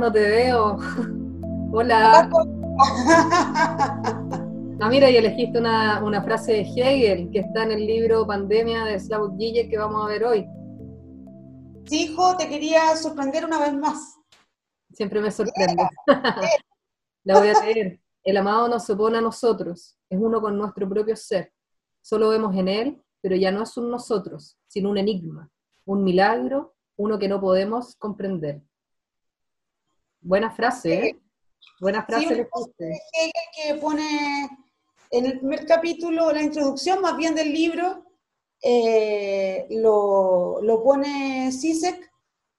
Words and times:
no 0.00 0.10
te 0.10 0.20
veo. 0.20 0.78
Hola. 1.72 2.30
Ah, 4.82 4.88
mira, 4.88 5.10
y 5.10 5.16
elegiste 5.16 5.58
una, 5.58 6.02
una, 6.02 6.22
frase 6.22 6.52
de 6.52 6.60
Hegel 6.62 7.30
que 7.30 7.40
está 7.40 7.64
en 7.64 7.72
el 7.72 7.86
libro 7.86 8.26
Pandemia 8.26 8.84
de 8.84 8.98
Slavoj 8.98 9.36
Žižek 9.36 9.68
que 9.68 9.76
vamos 9.76 10.02
a 10.02 10.08
ver 10.08 10.24
hoy. 10.24 10.46
Sí, 11.84 12.04
hijo, 12.04 12.34
te 12.38 12.48
quería 12.48 12.96
sorprender 12.96 13.44
una 13.44 13.60
vez 13.60 13.74
más. 13.74 14.16
Siempre 14.90 15.20
me 15.20 15.30
sorprende. 15.30 15.86
La 17.24 17.38
voy 17.38 17.48
a 17.48 17.62
leer. 17.62 18.00
El 18.24 18.36
amado 18.38 18.68
nos 18.68 18.88
opone 18.88 19.18
a 19.18 19.20
nosotros, 19.20 19.98
es 20.08 20.18
uno 20.18 20.40
con 20.40 20.56
nuestro 20.56 20.88
propio 20.88 21.14
ser. 21.14 21.52
Solo 22.00 22.30
vemos 22.30 22.56
en 22.56 22.68
él, 22.68 23.02
pero 23.20 23.36
ya 23.36 23.50
no 23.50 23.62
es 23.62 23.76
un 23.76 23.90
nosotros, 23.90 24.56
sino 24.66 24.88
un 24.88 24.96
enigma, 24.96 25.50
un 25.84 26.02
milagro, 26.02 26.74
uno 26.96 27.18
que 27.18 27.28
no 27.28 27.38
podemos 27.38 27.96
comprender. 27.96 28.62
Buena 30.20 30.50
frase, 30.50 30.94
¿eh? 30.94 31.20
Buena 31.80 32.04
frase. 32.04 32.48
Sí, 32.78 33.30
que 33.56 33.74
pone 33.76 34.48
en 35.10 35.26
el 35.26 35.38
primer 35.38 35.66
capítulo, 35.66 36.30
la 36.32 36.42
introducción 36.42 37.00
más 37.00 37.16
bien 37.16 37.34
del 37.34 37.52
libro, 37.52 38.04
eh, 38.62 39.66
lo, 39.70 40.60
lo, 40.62 40.84
pone 40.84 41.50
Sisek 41.50 42.10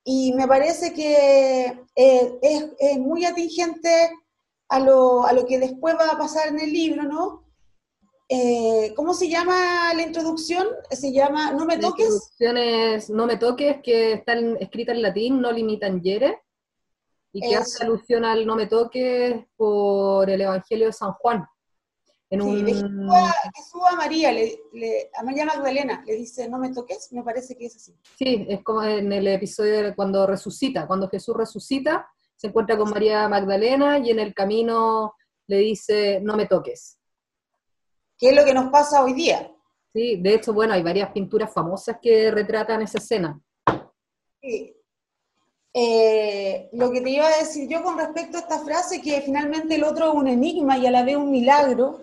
y 0.04 0.34
me 0.34 0.48
parece 0.48 0.94
que 0.94 1.66
eh, 1.96 2.40
es, 2.42 2.66
es, 2.80 2.98
muy 2.98 3.24
atingente 3.26 4.10
a 4.70 4.80
lo, 4.80 5.26
a 5.26 5.34
lo, 5.34 5.46
que 5.46 5.60
después 5.60 5.96
va 5.96 6.10
a 6.10 6.18
pasar 6.18 6.48
en 6.48 6.60
el 6.60 6.74
libro, 6.74 7.04
¿no? 7.04 7.46
Eh, 8.28 8.94
¿Cómo 8.96 9.14
se 9.14 9.30
llama 9.30 9.94
la 9.94 10.02
introducción? 10.02 10.66
Se 10.90 11.12
llama 11.12 11.52
No 11.52 11.66
me 11.66 11.78
toques. 11.78 12.08
La 12.08 12.16
introducción 12.16 12.58
es 12.58 13.10
No 13.10 13.28
me 13.28 13.38
toques, 13.38 13.78
que 13.84 14.14
está 14.14 14.34
escrita 14.60 14.94
en 14.94 15.02
latín, 15.04 15.42
no 15.42 15.52
limitan 15.52 16.02
yere, 16.02 16.40
y 17.34 17.42
que 17.42 17.56
hace 17.56 17.84
alusión 17.84 18.26
al 18.26 18.46
No 18.46 18.56
me 18.56 18.68
toques 18.68 19.46
por 19.56 20.30
el 20.30 20.42
Evangelio 20.42 20.88
de 20.88 20.94
San 20.94 21.14
Juan. 21.14 21.46
En 22.30 22.42
un... 22.42 22.66
Jesús, 22.66 23.82
a, 23.90 23.96
María, 23.96 24.32
le, 24.32 24.58
a 25.14 25.24
María 25.24 25.46
Magdalena, 25.46 26.02
le 26.06 26.16
dice, 26.16 26.48
no 26.48 26.60
me 26.60 26.74
toques, 26.74 27.12
me 27.12 27.24
parece 27.24 27.58
que 27.58 27.66
es 27.66 27.76
así. 27.76 27.94
Sí, 28.18 28.46
es 28.48 28.64
como 28.64 28.84
en 28.84 29.12
el 29.12 29.28
episodio 29.28 29.84
de 29.84 29.96
cuando 29.96 30.26
resucita, 30.26 30.88
cuando 30.88 31.10
Jesús 31.10 31.36
resucita, 31.36 32.08
se 32.38 32.48
encuentra 32.48 32.78
con 32.78 32.90
María 32.90 33.28
Magdalena 33.28 34.00
y 34.00 34.12
en 34.12 34.20
el 34.20 34.34
camino 34.34 35.14
le 35.48 35.58
dice, 35.58 36.22
no 36.22 36.38
me 36.38 36.48
toques. 36.48 36.98
¿Qué 38.18 38.30
es 38.30 38.36
lo 38.36 38.46
que 38.46 38.54
nos 38.54 38.72
pasa 38.72 39.04
hoy 39.04 39.14
día? 39.14 39.52
Sí, 39.94 40.16
de 40.22 40.36
hecho, 40.36 40.54
bueno, 40.54 40.74
hay 40.74 40.84
varias 40.84 41.12
pinturas 41.12 41.54
famosas 41.54 41.98
que 42.02 42.32
retratan 42.32 42.82
esa 42.82 43.00
escena. 43.00 43.42
Sí. 44.42 44.81
Eh, 45.74 46.70
lo 46.74 46.92
que 46.92 47.00
te 47.02 47.10
iba 47.10 47.26
a 47.26 47.38
decir 47.38 47.68
yo 47.70 47.82
con 47.82 47.98
respecto 47.98 48.38
a 48.38 48.42
esta 48.42 48.60
frase, 48.60 49.02
que 49.02 49.22
finalmente 49.22 49.76
el 49.76 49.84
otro 49.84 50.10
es 50.10 50.16
un 50.16 50.28
enigma 50.28 50.78
y 50.78 50.86
a 50.86 50.92
la 50.92 51.04
vez 51.04 51.16
un 51.16 51.32
milagro, 51.32 52.02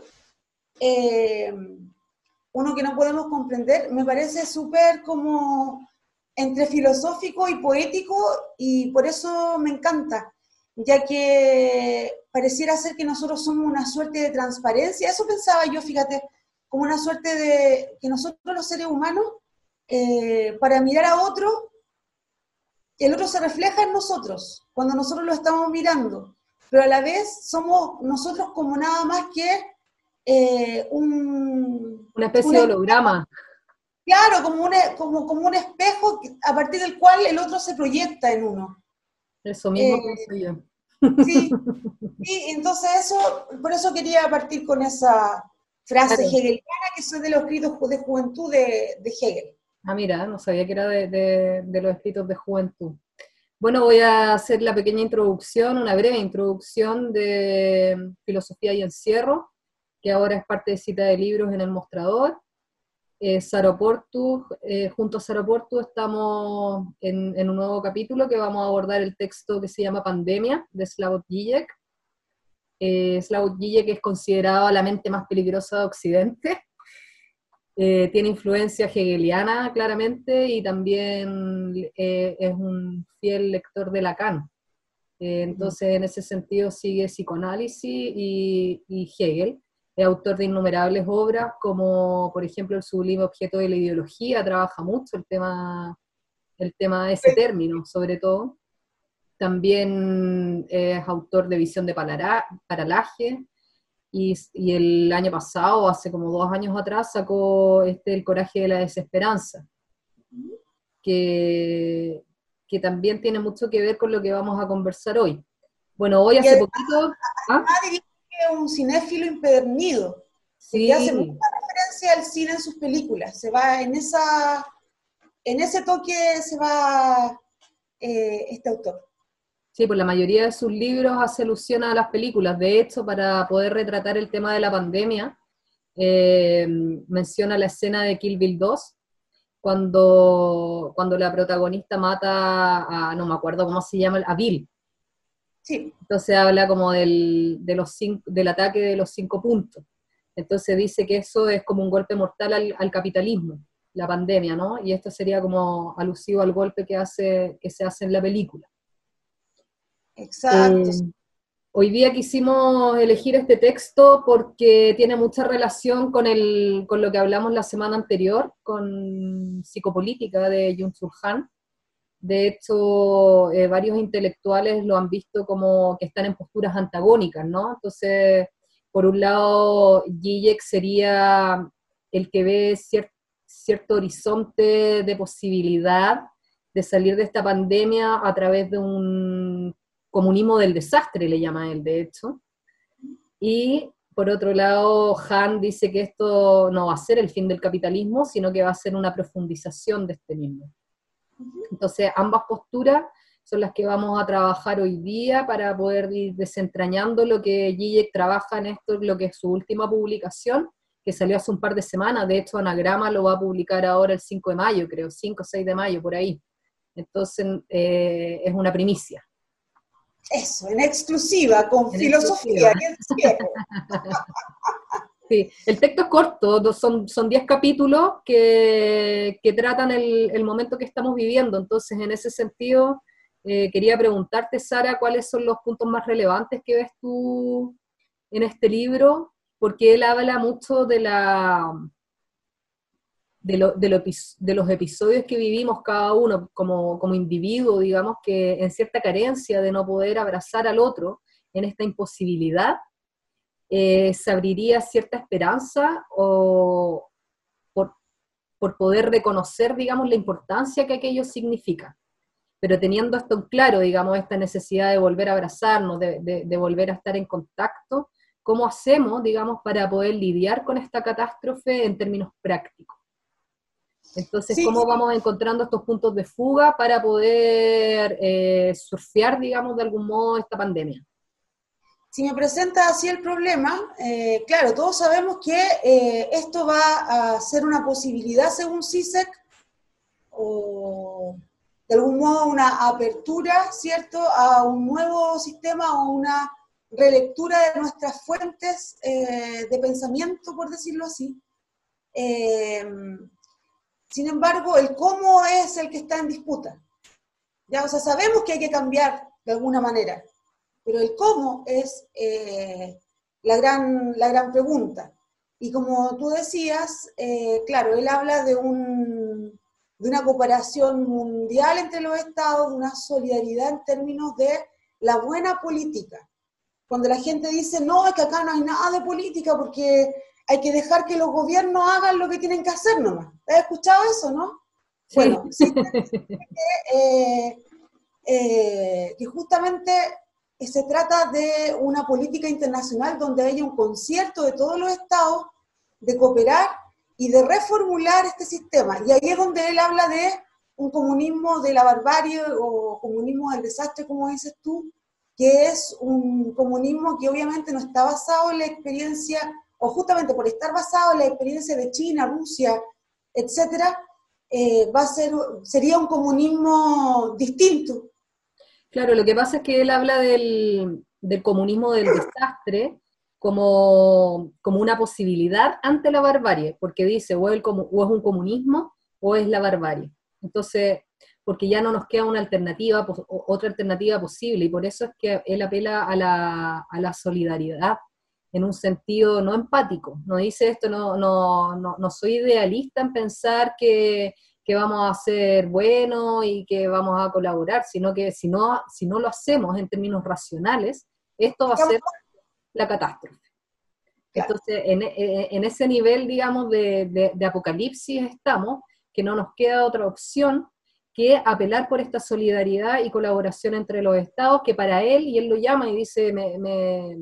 eh, 0.80 1.52
uno 2.52 2.74
que 2.74 2.82
no 2.82 2.96
podemos 2.96 3.26
comprender, 3.26 3.92
me 3.92 4.04
parece 4.04 4.46
súper 4.46 5.02
como 5.02 5.86
entre 6.34 6.66
filosófico 6.66 7.48
y 7.48 7.56
poético 7.56 8.16
y 8.56 8.90
por 8.90 9.06
eso 9.06 9.58
me 9.58 9.70
encanta, 9.70 10.32
ya 10.76 11.04
que 11.04 12.12
pareciera 12.30 12.76
ser 12.76 12.96
que 12.96 13.04
nosotros 13.04 13.44
somos 13.44 13.66
una 13.66 13.84
suerte 13.84 14.20
de 14.20 14.30
transparencia, 14.30 15.10
eso 15.10 15.26
pensaba 15.26 15.66
yo, 15.66 15.82
fíjate, 15.82 16.22
como 16.68 16.84
una 16.84 16.98
suerte 16.98 17.34
de 17.34 17.98
que 18.00 18.08
nosotros 18.08 18.54
los 18.54 18.66
seres 18.66 18.86
humanos, 18.86 19.24
eh, 19.88 20.56
para 20.60 20.80
mirar 20.80 21.06
a 21.06 21.22
otro, 21.22 21.70
el 22.98 23.14
otro 23.14 23.28
se 23.28 23.40
refleja 23.40 23.82
en 23.82 23.92
nosotros, 23.92 24.66
cuando 24.72 24.94
nosotros 24.94 25.26
lo 25.26 25.32
estamos 25.32 25.68
mirando, 25.70 26.36
pero 26.70 26.82
a 26.82 26.86
la 26.86 27.00
vez 27.00 27.48
somos 27.48 28.00
nosotros 28.02 28.50
como 28.54 28.76
nada 28.76 29.04
más 29.04 29.26
que 29.34 29.66
eh, 30.24 30.86
un... 30.90 32.10
Una 32.14 32.26
especie 32.26 32.52
de 32.52 32.60
holograma. 32.60 33.26
Claro, 34.04 34.42
como 34.42 34.64
un, 34.64 34.72
como, 34.96 35.26
como 35.26 35.46
un 35.46 35.54
espejo 35.54 36.20
a 36.42 36.54
partir 36.54 36.80
del 36.80 36.98
cual 36.98 37.26
el 37.26 37.38
otro 37.38 37.58
se 37.58 37.74
proyecta 37.74 38.32
en 38.32 38.44
uno. 38.44 38.82
Eso 39.44 39.70
mismo 39.70 39.96
eh, 39.96 40.00
pienso 40.02 40.34
yo. 40.34 41.24
Sí, 41.24 41.50
sí, 42.22 42.44
entonces 42.48 42.90
eso, 43.00 43.46
por 43.62 43.72
eso 43.72 43.92
quería 43.94 44.28
partir 44.28 44.66
con 44.66 44.82
esa 44.82 45.44
frase 45.84 46.24
hegeliana 46.24 46.62
que 46.94 47.02
soy 47.02 47.20
de 47.20 47.30
los 47.30 47.42
escritos 47.42 47.88
de 47.88 47.98
juventud 47.98 48.50
de, 48.50 48.98
Hegel. 49.04 49.57
Ah, 49.90 49.94
mira, 49.94 50.26
no 50.26 50.38
sabía 50.38 50.66
que 50.66 50.72
era 50.72 50.86
de, 50.86 51.08
de, 51.64 51.80
los 51.80 51.96
escritos 51.96 52.28
de 52.28 52.34
juventud. 52.34 52.92
Bueno, 53.58 53.84
voy 53.84 54.00
a 54.00 54.34
hacer 54.34 54.60
la 54.60 54.74
pequeña 54.74 55.00
introducción, 55.00 55.78
una 55.78 55.94
breve 55.96 56.18
introducción 56.18 57.10
de 57.10 58.12
filosofía 58.22 58.74
y 58.74 58.82
encierro, 58.82 59.50
que 60.02 60.12
ahora 60.12 60.36
es 60.36 60.44
parte 60.44 60.72
de 60.72 60.76
cita 60.76 61.04
de 61.04 61.16
libros 61.16 61.54
en 61.54 61.62
el 61.62 61.70
mostrador. 61.70 62.38
Eh, 63.18 63.40
Saroportu, 63.40 64.44
eh, 64.60 64.90
junto 64.90 65.16
a 65.16 65.20
Saroportu 65.20 65.80
estamos 65.80 66.88
en, 67.00 67.48
un 67.48 67.56
nuevo 67.56 67.80
capítulo 67.80 68.28
que 68.28 68.36
vamos 68.36 68.62
a 68.62 68.66
abordar 68.66 69.00
el 69.00 69.16
texto 69.16 69.58
que 69.58 69.68
se 69.68 69.84
llama 69.84 70.04
Pandemia, 70.04 70.68
de 70.70 70.84
Slavoj 70.84 71.22
Žižek. 71.30 71.66
Eh, 72.78 73.22
Slavoj 73.22 73.56
Žižek 73.58 73.88
es 73.88 74.00
considerado 74.02 74.70
la 74.70 74.82
mente 74.82 75.08
más 75.08 75.24
peligrosa 75.26 75.78
de 75.78 75.84
Occidente. 75.86 76.67
Eh, 77.80 78.08
tiene 78.12 78.30
influencia 78.30 78.86
hegeliana, 78.86 79.72
claramente, 79.72 80.48
y 80.48 80.62
también 80.62 81.90
es 81.94 82.52
un 82.52 83.06
fiel 83.20 83.52
lector 83.52 83.92
de 83.92 84.02
Lacan. 84.02 84.50
entonces, 85.20 85.88
en 85.94 86.04
ese 86.04 86.22
sentido, 86.22 86.72
sigue 86.72 87.06
psicoanálisis 87.06 87.84
y, 87.84 88.82
y 88.88 89.14
Hegel 89.18 89.60
es 89.98 90.06
autor 90.06 90.36
de 90.36 90.44
innumerables 90.44 91.04
obras, 91.08 91.54
como 91.60 92.30
por 92.32 92.44
ejemplo 92.44 92.76
el 92.76 92.84
sublime 92.84 93.24
objeto 93.24 93.58
de 93.58 93.68
la 93.68 93.74
ideología, 93.74 94.44
trabaja 94.44 94.80
mucho 94.84 95.16
el 95.16 95.24
tema, 95.26 95.98
el 96.56 96.72
tema 96.78 97.08
de 97.08 97.14
ese 97.14 97.34
término, 97.34 97.84
sobre 97.84 98.16
todo. 98.16 98.58
También 99.36 100.66
es 100.68 101.02
autor 101.08 101.48
de 101.48 101.58
Visión 101.58 101.84
de 101.84 101.94
Paralaje, 101.94 103.44
y, 104.10 104.34
y, 104.52 104.72
el 104.72 105.12
año 105.12 105.30
pasado, 105.30 105.88
hace 105.88 106.10
como 106.10 106.30
dos 106.30 106.50
años 106.52 106.76
atrás, 106.78 107.12
sacó 107.12 107.82
este 107.82 108.14
El 108.14 108.24
coraje 108.24 108.60
de 108.60 108.68
la 108.68 108.78
desesperanza, 108.78 109.66
que, 111.02 112.24
que 112.66 112.80
también 112.80 113.20
tiene 113.20 113.38
mucho 113.38 113.68
que 113.68 113.80
ver 113.80 113.98
con 113.98 114.10
lo 114.10 114.22
que 114.22 114.32
vamos 114.32 114.62
a 114.62 114.66
conversar 114.66 115.18
hoy. 115.18 115.44
Bueno, 115.96 116.22
hoy 116.22 116.38
hace 116.38 116.58
poquito... 116.58 117.12
¿ah? 117.50 117.64
un 118.52 118.68
cinéfilo 118.68 119.26
impedernido. 119.26 120.24
Sí. 120.56 120.90
hace 120.92 121.12
mucha 121.12 121.38
referencia 121.60 122.12
al 122.12 122.24
cine 122.24 122.52
en 122.52 122.60
sus 122.60 122.74
películas. 122.76 123.40
Se 123.40 123.50
va 123.50 123.80
en 123.80 123.94
esa, 123.94 124.64
en 125.44 125.60
ese 125.60 125.82
toque 125.82 126.14
se 126.42 126.56
va 126.58 127.38
eh, 128.00 128.46
este 128.50 128.68
autor. 128.68 129.07
Sí, 129.78 129.86
pues 129.86 129.96
la 129.96 130.04
mayoría 130.04 130.42
de 130.42 130.50
sus 130.50 130.72
libros 130.72 131.12
hace 131.20 131.44
alusión 131.44 131.84
a 131.84 131.94
las 131.94 132.08
películas. 132.08 132.58
De 132.58 132.80
hecho, 132.80 133.06
para 133.06 133.46
poder 133.46 133.74
retratar 133.74 134.18
el 134.18 134.28
tema 134.28 134.52
de 134.52 134.58
la 134.58 134.72
pandemia, 134.72 135.38
eh, 135.94 136.66
menciona 137.06 137.56
la 137.56 137.66
escena 137.66 138.02
de 138.02 138.18
Kill 138.18 138.38
Bill 138.38 138.58
2, 138.58 138.96
cuando, 139.60 140.90
cuando 140.96 141.16
la 141.16 141.32
protagonista 141.32 141.96
mata 141.96 142.86
a, 143.10 143.14
no 143.14 143.24
me 143.24 143.34
acuerdo 143.34 143.66
cómo 143.66 143.80
se 143.80 143.98
llama, 143.98 144.20
a 144.26 144.34
Bill, 144.34 144.68
entonces 145.68 146.36
habla 146.36 146.66
como 146.66 146.90
del, 146.90 147.58
de 147.60 147.76
los 147.76 147.96
del 148.26 148.48
ataque 148.48 148.80
de 148.80 148.96
los 148.96 149.10
cinco 149.10 149.40
puntos. 149.40 149.84
Entonces 150.34 150.76
dice 150.76 151.06
que 151.06 151.18
eso 151.18 151.48
es 151.48 151.62
como 151.62 151.84
un 151.84 151.90
golpe 151.90 152.16
mortal 152.16 152.74
al, 152.76 152.90
capitalismo, 152.90 153.64
la 153.94 154.08
pandemia, 154.08 154.56
¿no? 154.56 154.82
Y 154.82 154.92
esto 154.92 155.08
sería 155.08 155.40
como 155.40 155.94
alusivo 155.96 156.42
al 156.42 156.52
golpe 156.52 156.84
que, 156.84 156.96
hace, 156.96 157.56
que 157.60 157.70
se 157.70 157.84
hace 157.84 158.06
en 158.06 158.12
la 158.12 158.20
película. 158.20 158.67
Exacto. 160.18 160.90
Eh, 160.90 161.12
hoy 161.72 161.90
día 161.90 162.12
quisimos 162.12 162.98
elegir 162.98 163.36
este 163.36 163.56
texto 163.56 164.22
porque 164.26 164.94
tiene 164.96 165.16
mucha 165.16 165.44
relación 165.44 166.10
con, 166.10 166.26
el, 166.26 166.84
con 166.88 167.00
lo 167.00 167.10
que 167.10 167.18
hablamos 167.18 167.52
la 167.52 167.62
semana 167.62 167.96
anterior, 167.96 168.54
con 168.62 169.62
psicopolítica 169.64 170.48
de 170.48 170.76
Jung 170.78 170.94
Sul 170.94 171.10
Han, 171.22 171.48
de 172.20 172.48
hecho, 172.48 173.52
eh, 173.52 173.68
varios 173.68 173.96
intelectuales 173.96 174.84
lo 174.84 174.96
han 174.96 175.08
visto 175.08 175.46
como 175.46 175.96
que 175.98 176.06
están 176.06 176.26
en 176.26 176.34
posturas 176.34 176.74
antagónicas, 176.76 177.46
¿no? 177.46 177.74
Entonces, 177.74 178.48
por 178.90 179.06
un 179.06 179.20
lado, 179.20 180.04
Zizek 180.20 180.60
sería 180.60 181.70
el 182.10 182.30
que 182.30 182.42
ve 182.42 182.78
cierto 183.46 183.94
horizonte 183.94 185.04
de 185.04 185.16
posibilidad 185.16 186.22
de 186.74 186.82
salir 186.82 187.14
de 187.16 187.22
esta 187.22 187.42
pandemia 187.42 188.20
a 188.22 188.34
través 188.34 188.70
de 188.70 188.78
un 188.78 189.74
comunismo 190.10 190.58
del 190.58 190.74
desastre, 190.74 191.28
le 191.28 191.40
llama 191.40 191.70
él, 191.70 191.82
de 191.82 192.00
hecho. 192.00 192.40
Y 193.40 193.90
por 194.14 194.28
otro 194.28 194.52
lado, 194.52 195.16
Han 195.30 195.60
dice 195.60 195.92
que 195.92 196.00
esto 196.00 196.70
no 196.72 196.86
va 196.86 196.94
a 196.94 196.96
ser 196.96 197.18
el 197.18 197.30
fin 197.30 197.46
del 197.46 197.60
capitalismo, 197.60 198.24
sino 198.24 198.52
que 198.52 198.62
va 198.62 198.70
a 198.70 198.74
ser 198.74 198.96
una 198.96 199.14
profundización 199.14 200.08
de 200.08 200.14
este 200.14 200.34
mismo. 200.34 200.72
Entonces, 201.70 202.10
ambas 202.16 202.42
posturas 202.48 203.04
son 203.44 203.60
las 203.60 203.72
que 203.72 203.86
vamos 203.86 204.20
a 204.20 204.26
trabajar 204.26 204.80
hoy 204.80 204.96
día 204.98 205.46
para 205.46 205.76
poder 205.76 206.12
ir 206.12 206.34
desentrañando 206.34 207.24
lo 207.24 207.40
que 207.40 207.74
Gijek 207.78 208.10
trabaja 208.12 208.58
en 208.58 208.66
esto, 208.66 208.98
lo 209.00 209.16
que 209.16 209.26
es 209.26 209.38
su 209.38 209.50
última 209.50 209.88
publicación, 209.88 210.68
que 211.04 211.12
salió 211.12 211.36
hace 211.36 211.50
un 211.50 211.60
par 211.60 211.74
de 211.74 211.82
semanas, 211.82 212.26
de 212.26 212.38
hecho 212.38 212.58
Anagrama 212.58 213.10
lo 213.10 213.22
va 213.22 213.34
a 213.34 213.38
publicar 213.38 213.86
ahora 213.86 214.14
el 214.14 214.20
5 214.20 214.50
de 214.50 214.56
mayo, 214.56 214.88
creo, 214.88 215.10
5 215.10 215.42
o 215.42 215.44
6 215.44 215.64
de 215.64 215.74
mayo, 215.74 216.02
por 216.02 216.14
ahí. 216.14 216.42
Entonces 216.94 217.46
eh, 217.68 218.42
es 218.44 218.52
una 218.52 218.72
primicia. 218.72 219.24
Eso, 220.30 220.68
en 220.68 220.80
exclusiva, 220.80 221.68
con 221.68 221.92
filosofía. 221.92 222.72
sí, 225.28 225.50
el 225.66 225.80
texto 225.80 226.02
es 226.02 226.08
corto, 226.08 226.72
son 226.72 227.28
10 227.28 227.44
capítulos 227.46 228.14
que, 228.24 229.40
que 229.42 229.52
tratan 229.52 229.90
el, 229.90 230.30
el, 230.30 230.44
momento 230.44 230.76
que 230.76 230.84
estamos 230.84 231.14
viviendo, 231.14 231.58
entonces 231.58 231.98
en 231.98 232.12
ese 232.12 232.30
sentido 232.30 233.02
eh, 233.44 233.70
quería 233.70 233.96
preguntarte, 233.96 234.58
Sara, 234.58 234.98
cuáles 234.98 235.30
son 235.30 235.46
los 235.46 235.56
puntos 235.64 235.88
más 235.88 236.06
relevantes 236.06 236.60
que 236.64 236.76
ves 236.76 236.90
tú 237.00 237.74
en 238.30 238.42
este 238.42 238.68
libro, 238.68 239.32
porque 239.58 239.94
él 239.94 240.02
habla 240.02 240.38
mucho 240.38 240.84
de 240.84 241.00
la 241.00 241.72
de, 243.48 244.54
los 244.54 244.70
episodios 244.70 245.24
que 245.26 245.38
vivimos 245.38 245.82
cada 245.82 246.12
uno 246.12 246.50
como, 246.52 247.14
individuo, 247.14 247.80
digamos, 247.80 248.16
que 248.22 248.62
en 248.62 248.70
cierta 248.70 249.00
carencia 249.00 249.62
de 249.62 249.72
no 249.72 249.86
poder 249.86 250.18
abrazar 250.18 250.68
al 250.68 250.78
otro, 250.78 251.22
en 251.54 251.64
esta 251.64 251.82
imposibilidad, 251.82 252.76
eh, 253.70 254.12
se 254.12 254.30
abriría 254.30 254.80
cierta 254.82 255.16
esperanza 255.16 256.04
o 256.10 257.08
por, 257.72 258.76
poder 258.76 259.08
reconocer, 259.10 259.76
digamos, 259.76 260.08
la 260.08 260.16
importancia 260.16 260.86
que 260.86 260.94
aquello 260.94 261.24
significa 261.24 261.96
pero 262.60 262.76
teniendo 262.76 263.16
esto 263.16 263.36
en 263.36 263.42
claro, 263.42 263.78
digamos, 263.78 264.18
esta 264.18 264.36
necesidad 264.36 264.90
de 264.90 264.98
volver 264.98 265.28
a 265.28 265.34
abrazarnos, 265.34 266.00
de, 266.00 266.56
volver 266.58 266.90
a 266.90 266.94
estar 266.94 267.16
en 267.16 267.24
contacto, 267.24 268.10
¿cómo 268.42 268.66
hacemos, 268.66 269.22
digamos, 269.22 269.60
para 269.62 269.88
poder 269.88 270.16
lidiar 270.16 270.64
con 270.64 270.76
esta 270.76 271.00
catástrofe 271.00 271.86
en 271.86 271.96
términos 271.96 272.30
prácticos? 272.42 272.97
Entonces, 274.14 274.58
¿cómo 274.64 274.84
vamos 274.86 275.14
encontrando 275.14 275.64
estos 275.64 275.82
puntos 275.82 276.14
de 276.14 276.24
fuga 276.24 276.76
para 276.76 277.00
poder 277.00 278.18
eh, 278.20 278.74
surfear, 278.74 279.38
digamos, 279.38 279.76
de 279.76 279.82
algún 279.82 280.06
modo 280.06 280.38
esta 280.38 280.56
pandemia? 280.56 281.04
Si 282.10 282.24
me 282.24 282.34
presenta 282.34 282.88
así 282.88 283.08
el 283.08 283.20
problema, 283.20 283.94
eh, 283.98 284.42
claro, 284.46 284.74
todos 284.74 284.98
sabemos 284.98 285.38
que 285.44 285.60
eh, 285.84 286.30
esto 286.32 286.66
va 286.66 287.34
a 287.34 287.40
ser 287.40 287.64
una 287.64 287.84
posibilidad 287.84 288.50
según 288.50 288.82
CISEC, 288.82 289.28
o 290.30 291.36
de 291.86 291.94
algún 291.94 292.18
modo 292.18 292.46
una 292.46 292.88
apertura, 292.88 293.70
¿cierto?, 293.72 294.20
a 294.20 294.62
un 294.64 294.86
nuevo 294.86 295.38
sistema 295.38 296.02
o 296.02 296.10
una 296.10 296.50
relectura 296.90 297.58
de 297.72 297.80
nuestras 297.80 298.24
fuentes 298.24 298.96
de 299.02 299.78
pensamiento, 299.80 300.54
por 300.54 300.70
decirlo 300.70 301.06
así. 301.06 301.40
Eh, 304.08 304.14
sin 304.14 304.28
embargo, 304.28 304.76
el 304.76 304.94
cómo 304.96 305.44
es 305.44 305.76
el 305.76 305.90
que 305.90 305.98
está 305.98 306.18
en 306.18 306.28
disputa. 306.28 306.80
Ya, 307.66 307.84
o 307.84 307.88
sea, 307.88 308.00
sabemos 308.00 308.42
que 308.44 308.52
hay 308.52 308.58
que 308.58 308.70
cambiar 308.70 309.28
de 309.44 309.52
alguna 309.52 309.80
manera, 309.80 310.24
pero 310.82 311.00
el 311.00 311.14
cómo 311.16 311.64
es 311.66 312.06
eh, 312.14 312.98
la, 313.42 313.56
gran, 313.56 314.12
la 314.16 314.28
gran 314.28 314.52
pregunta. 314.52 315.12
Y 315.58 315.70
como 315.72 316.16
tú 316.16 316.28
decías, 316.28 317.08
claro, 317.66 317.94
él 317.94 318.06
habla 318.06 318.44
de 318.44 318.54
un, 318.54 319.58
de 319.98 320.08
una 320.08 320.22
cooperación 320.22 321.04
mundial 321.04 321.78
entre 321.78 322.00
los 322.00 322.16
estados, 322.16 322.70
de 322.70 322.76
una 322.76 322.94
solidaridad 322.94 323.70
en 323.70 323.84
términos 323.84 324.36
de 324.36 324.48
la 325.00 325.16
buena 325.18 325.60
política. 325.60 326.28
Cuando 326.86 327.08
la 327.08 327.16
gente 327.16 327.48
dice, 327.48 327.80
no, 327.80 328.06
es 328.06 328.14
que 328.14 328.22
acá 328.22 328.44
no 328.44 328.52
hay 328.52 328.60
nada 328.60 328.90
de 328.92 329.04
política 329.04 329.56
porque 329.58 330.14
hay 330.48 330.60
que 330.60 330.72
dejar 330.72 331.04
que 331.04 331.16
los 331.16 331.30
gobiernos 331.30 331.88
hagan 331.88 332.18
lo 332.18 332.28
que 332.28 332.38
tienen 332.38 332.62
que 332.62 332.70
hacer 332.70 333.00
nomás. 333.00 333.28
¿Has 333.46 333.58
escuchado 333.58 334.02
eso, 334.10 334.30
no? 334.32 334.62
Bueno, 335.14 335.44
sí, 335.50 335.72
eh, 336.94 337.62
eh, 338.26 339.14
que 339.18 339.24
justamente 339.26 339.92
se 340.58 340.82
trata 340.84 341.30
de 341.30 341.76
una 341.78 342.06
política 342.06 342.48
internacional 342.48 343.18
donde 343.18 343.44
haya 343.44 343.64
un 343.64 343.76
concierto 343.76 344.42
de 344.42 344.52
todos 344.52 344.78
los 344.78 344.90
estados 344.90 345.44
de 346.00 346.16
cooperar 346.16 346.68
y 347.16 347.30
de 347.30 347.46
reformular 347.46 348.24
este 348.26 348.44
sistema. 348.44 348.98
Y 349.06 349.12
ahí 349.12 349.20
es 349.22 349.36
donde 349.36 349.68
él 349.68 349.78
habla 349.78 350.08
de 350.08 350.32
un 350.76 350.90
comunismo 350.90 351.60
de 351.60 351.74
la 351.74 351.84
barbarie 351.84 352.40
o 352.58 352.98
comunismo 353.00 353.50
del 353.50 353.62
desastre, 353.62 354.06
como 354.06 354.28
dices 354.28 354.54
tú, 354.62 354.90
que 355.36 355.66
es 355.66 355.96
un 356.00 356.52
comunismo 356.54 357.18
que 357.18 357.28
obviamente 357.28 357.72
no 357.72 357.80
está 357.80 358.04
basado 358.04 358.50
en 358.50 358.58
la 358.58 358.66
experiencia, 358.66 359.40
o 359.78 359.88
justamente 359.90 360.34
por 360.34 360.46
estar 360.46 360.72
basado 360.72 361.12
en 361.12 361.18
la 361.18 361.26
experiencia 361.26 361.76
de 361.76 361.90
China, 361.90 362.26
Rusia, 362.26 362.80
etcétera, 363.34 363.98
eh, 364.50 364.90
va 364.90 365.02
a 365.02 365.06
ser, 365.06 365.32
sería 365.62 365.98
un 365.98 366.06
comunismo 366.06 367.34
distinto. 367.36 368.10
Claro, 368.90 369.14
lo 369.14 369.24
que 369.24 369.34
pasa 369.34 369.58
es 369.58 369.62
que 369.62 369.80
él 369.80 369.90
habla 369.90 370.18
del, 370.18 371.04
del 371.20 371.42
comunismo 371.42 371.92
del 371.92 372.06
desastre, 372.06 372.98
como, 373.38 374.52
como 374.62 374.80
una 374.80 374.98
posibilidad 374.98 375.76
ante 375.82 376.10
la 376.10 376.20
barbarie, 376.20 376.76
porque 376.80 377.04
dice 377.04 377.36
o 377.36 377.42
o 377.42 377.52
es 377.52 377.62
un 377.64 378.22
comunismo 378.22 378.94
o 379.20 379.36
es 379.36 379.46
la 379.46 379.60
barbarie. 379.60 380.10
Entonces, 380.42 381.00
porque 381.44 381.68
ya 381.68 381.80
no 381.80 381.92
nos 381.92 382.06
queda 382.08 382.24
una 382.24 382.40
alternativa, 382.40 383.06
otra 383.28 383.68
alternativa 383.68 384.20
posible, 384.20 384.64
y 384.64 384.68
por 384.68 384.84
eso 384.84 385.04
es 385.04 385.10
que 385.18 385.42
él 385.46 385.62
apela 385.62 386.04
a 386.04 386.16
la, 386.16 386.86
a 386.90 387.00
la 387.00 387.12
solidaridad 387.12 387.96
en 388.52 388.64
un 388.64 388.72
sentido 388.72 389.40
no 389.42 389.54
empático. 389.54 390.20
No 390.26 390.36
dice 390.36 390.68
esto, 390.68 390.88
no, 390.88 391.16
no, 391.16 391.76
no, 391.76 391.96
no 391.98 392.10
soy 392.10 392.36
idealista 392.36 393.00
en 393.00 393.12
pensar 393.12 393.74
que, 393.78 394.34
que, 394.64 394.74
vamos 394.74 395.10
a 395.10 395.14
ser 395.14 395.66
buenos 395.66 396.44
y 396.44 396.64
que 396.66 396.88
vamos 396.88 397.20
a 397.20 397.30
colaborar, 397.30 397.84
sino 397.84 398.14
que 398.14 398.32
si 398.32 398.48
no, 398.48 398.82
si 398.88 399.06
no 399.06 399.18
lo 399.18 399.28
hacemos 399.28 399.78
en 399.78 399.88
términos 399.88 400.24
racionales, 400.24 401.06
esto 401.36 401.68
va 401.68 401.74
a 401.74 401.76
ser 401.76 402.00
la 402.74 402.88
catástrofe. 402.88 403.38
Entonces, 404.34 404.82
e, 404.84 404.92
e, 404.92 405.48
en, 405.56 405.64
ese 405.64 405.88
nivel, 405.88 406.26
digamos, 406.26 406.70
de, 406.70 407.32
apocalipsis 407.46 408.22
estamos, 408.30 408.80
que 409.12 409.22
no 409.22 409.34
nos 409.34 409.48
queda 409.56 409.84
otra 409.84 410.06
opción 410.06 410.68
que 411.12 411.40
apelar 411.44 411.88
por 411.88 412.00
esta 412.00 412.20
solidaridad 412.20 413.02
y 413.02 413.10
colaboración 413.10 413.74
entre 413.74 414.02
los 414.02 414.16
estados, 414.16 414.62
que 414.64 414.74
para 414.74 415.02
él, 415.02 415.24
y 415.24 415.38
él 415.38 415.48
lo 415.48 415.56
llama 415.56 415.88
y 415.88 415.96
dice, 415.96 416.32
me, 416.32 416.56
me, 416.58 417.16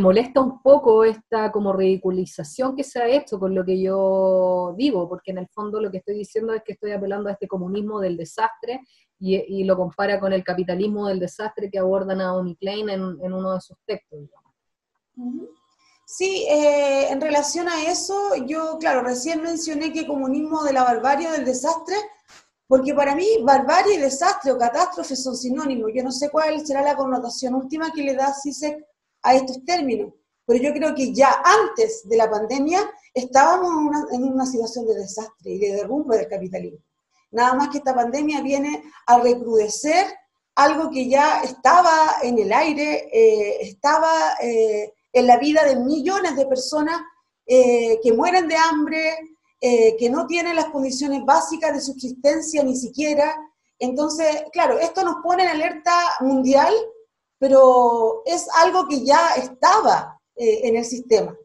molesta 0.00 0.40
un 0.40 0.60
poco 0.62 1.04
esta 1.04 1.52
como 1.52 1.72
ridiculización 1.72 2.74
que 2.74 2.82
se 2.82 3.00
ha 3.00 3.06
hecho 3.06 3.38
con 3.38 3.54
lo 3.54 3.64
que 3.64 3.80
yo 3.80 4.74
digo, 4.76 5.08
porque 5.08 5.30
en 5.30 5.38
el 5.38 5.48
fondo 5.48 5.80
lo 5.80 5.90
que 5.90 5.98
estoy 5.98 6.16
diciendo 6.16 6.52
es 6.52 6.62
que 6.64 6.72
estoy 6.72 6.92
apelando 6.92 7.28
a 7.28 7.32
este 7.32 7.46
comunismo 7.46 8.00
del 8.00 8.16
desastre 8.16 8.80
y, 9.20 9.64
lo 9.64 9.76
compara 9.76 10.20
con 10.20 10.32
el 10.32 10.42
capitalismo 10.42 11.06
del 11.06 11.20
desastre 11.20 11.70
que 11.70 11.78
aborda 11.78 12.14
Naomi 12.14 12.56
Klein 12.56 12.90
en, 12.90 13.32
uno 13.32 13.54
de 13.54 13.60
sus 13.60 13.76
textos. 13.86 14.18
Sí, 16.06 16.44
eh, 16.50 17.08
en 17.10 17.20
relación 17.20 17.68
a 17.68 17.90
eso, 17.90 18.34
yo, 18.46 18.76
claro, 18.78 19.02
recién 19.02 19.42
mencioné 19.42 19.92
que 19.92 20.06
comunismo 20.06 20.62
de 20.64 20.72
la 20.72 20.84
barbarie 20.84 21.30
del 21.30 21.44
desastre, 21.44 21.96
porque 22.66 22.92
para 22.94 23.14
mí 23.14 23.26
barbarie, 23.42 23.98
desastre 23.98 24.52
o 24.52 24.58
catástrofe 24.58 25.16
son 25.16 25.36
sinónimos. 25.36 25.90
Yo 25.94 26.02
no 26.02 26.10
sé 26.10 26.28
cuál 26.30 26.66
será 26.66 26.82
la 26.82 26.96
connotación 26.96 27.54
última 27.54 27.90
que 27.92 28.02
le 28.02 28.14
da 28.14 28.34
CISEC 28.34 28.84
a 29.24 29.34
estos 29.34 29.64
términos, 29.64 30.12
pero 30.46 30.62
yo 30.62 30.72
creo 30.72 30.94
que 30.94 31.12
ya 31.12 31.42
antes 31.42 32.06
de 32.08 32.16
la 32.16 32.30
pandemia 32.30 32.78
estábamos 33.14 33.72
en 34.12 34.24
una, 34.24 34.46
situación 34.46 34.86
de 34.86 34.94
desastre 34.94 35.52
y 35.52 35.58
de 35.58 35.76
derrumbe 35.76 36.18
del 36.18 36.28
capitalismo. 36.28 36.78
Nada 37.30 37.54
más 37.54 37.70
que 37.70 37.78
esta 37.78 37.94
pandemia 37.94 38.42
viene 38.42 38.84
a 39.06 39.18
recrudecer 39.18 40.06
algo 40.54 40.90
que 40.90 41.08
ya 41.08 41.42
estaba 41.42 42.16
en 42.22 42.38
el 42.38 42.52
aire, 42.52 43.08
eh, 43.12 43.62
estaba 43.62 44.34
eh, 44.40 44.92
en 45.12 45.26
la 45.26 45.38
vida 45.38 45.64
de 45.64 45.76
millones 45.76 46.36
de 46.36 46.46
personas 46.46 47.00
eh, 47.46 47.98
que 48.02 48.12
mueren 48.12 48.46
de 48.46 48.56
hambre, 48.56 49.18
que 49.98 50.10
no 50.10 50.26
tienen 50.26 50.56
las 50.56 50.66
condiciones 50.66 51.24
básicas 51.24 51.72
de 51.72 51.80
subsistencia 51.80 52.62
ni 52.62 52.76
siquiera. 52.76 53.34
Entonces, 53.78 54.44
claro, 54.52 54.78
esto 54.78 55.02
nos 55.02 55.22
pone 55.22 55.44
en 55.44 55.48
alerta 55.48 55.96
mundial, 56.20 56.74
pero 57.44 58.22
es 58.24 58.48
algo 58.62 58.88
que 58.88 59.04
ya 59.04 59.34
estaba 59.36 60.18
en 60.34 60.76
el 60.76 60.84
sistema. 60.86 61.36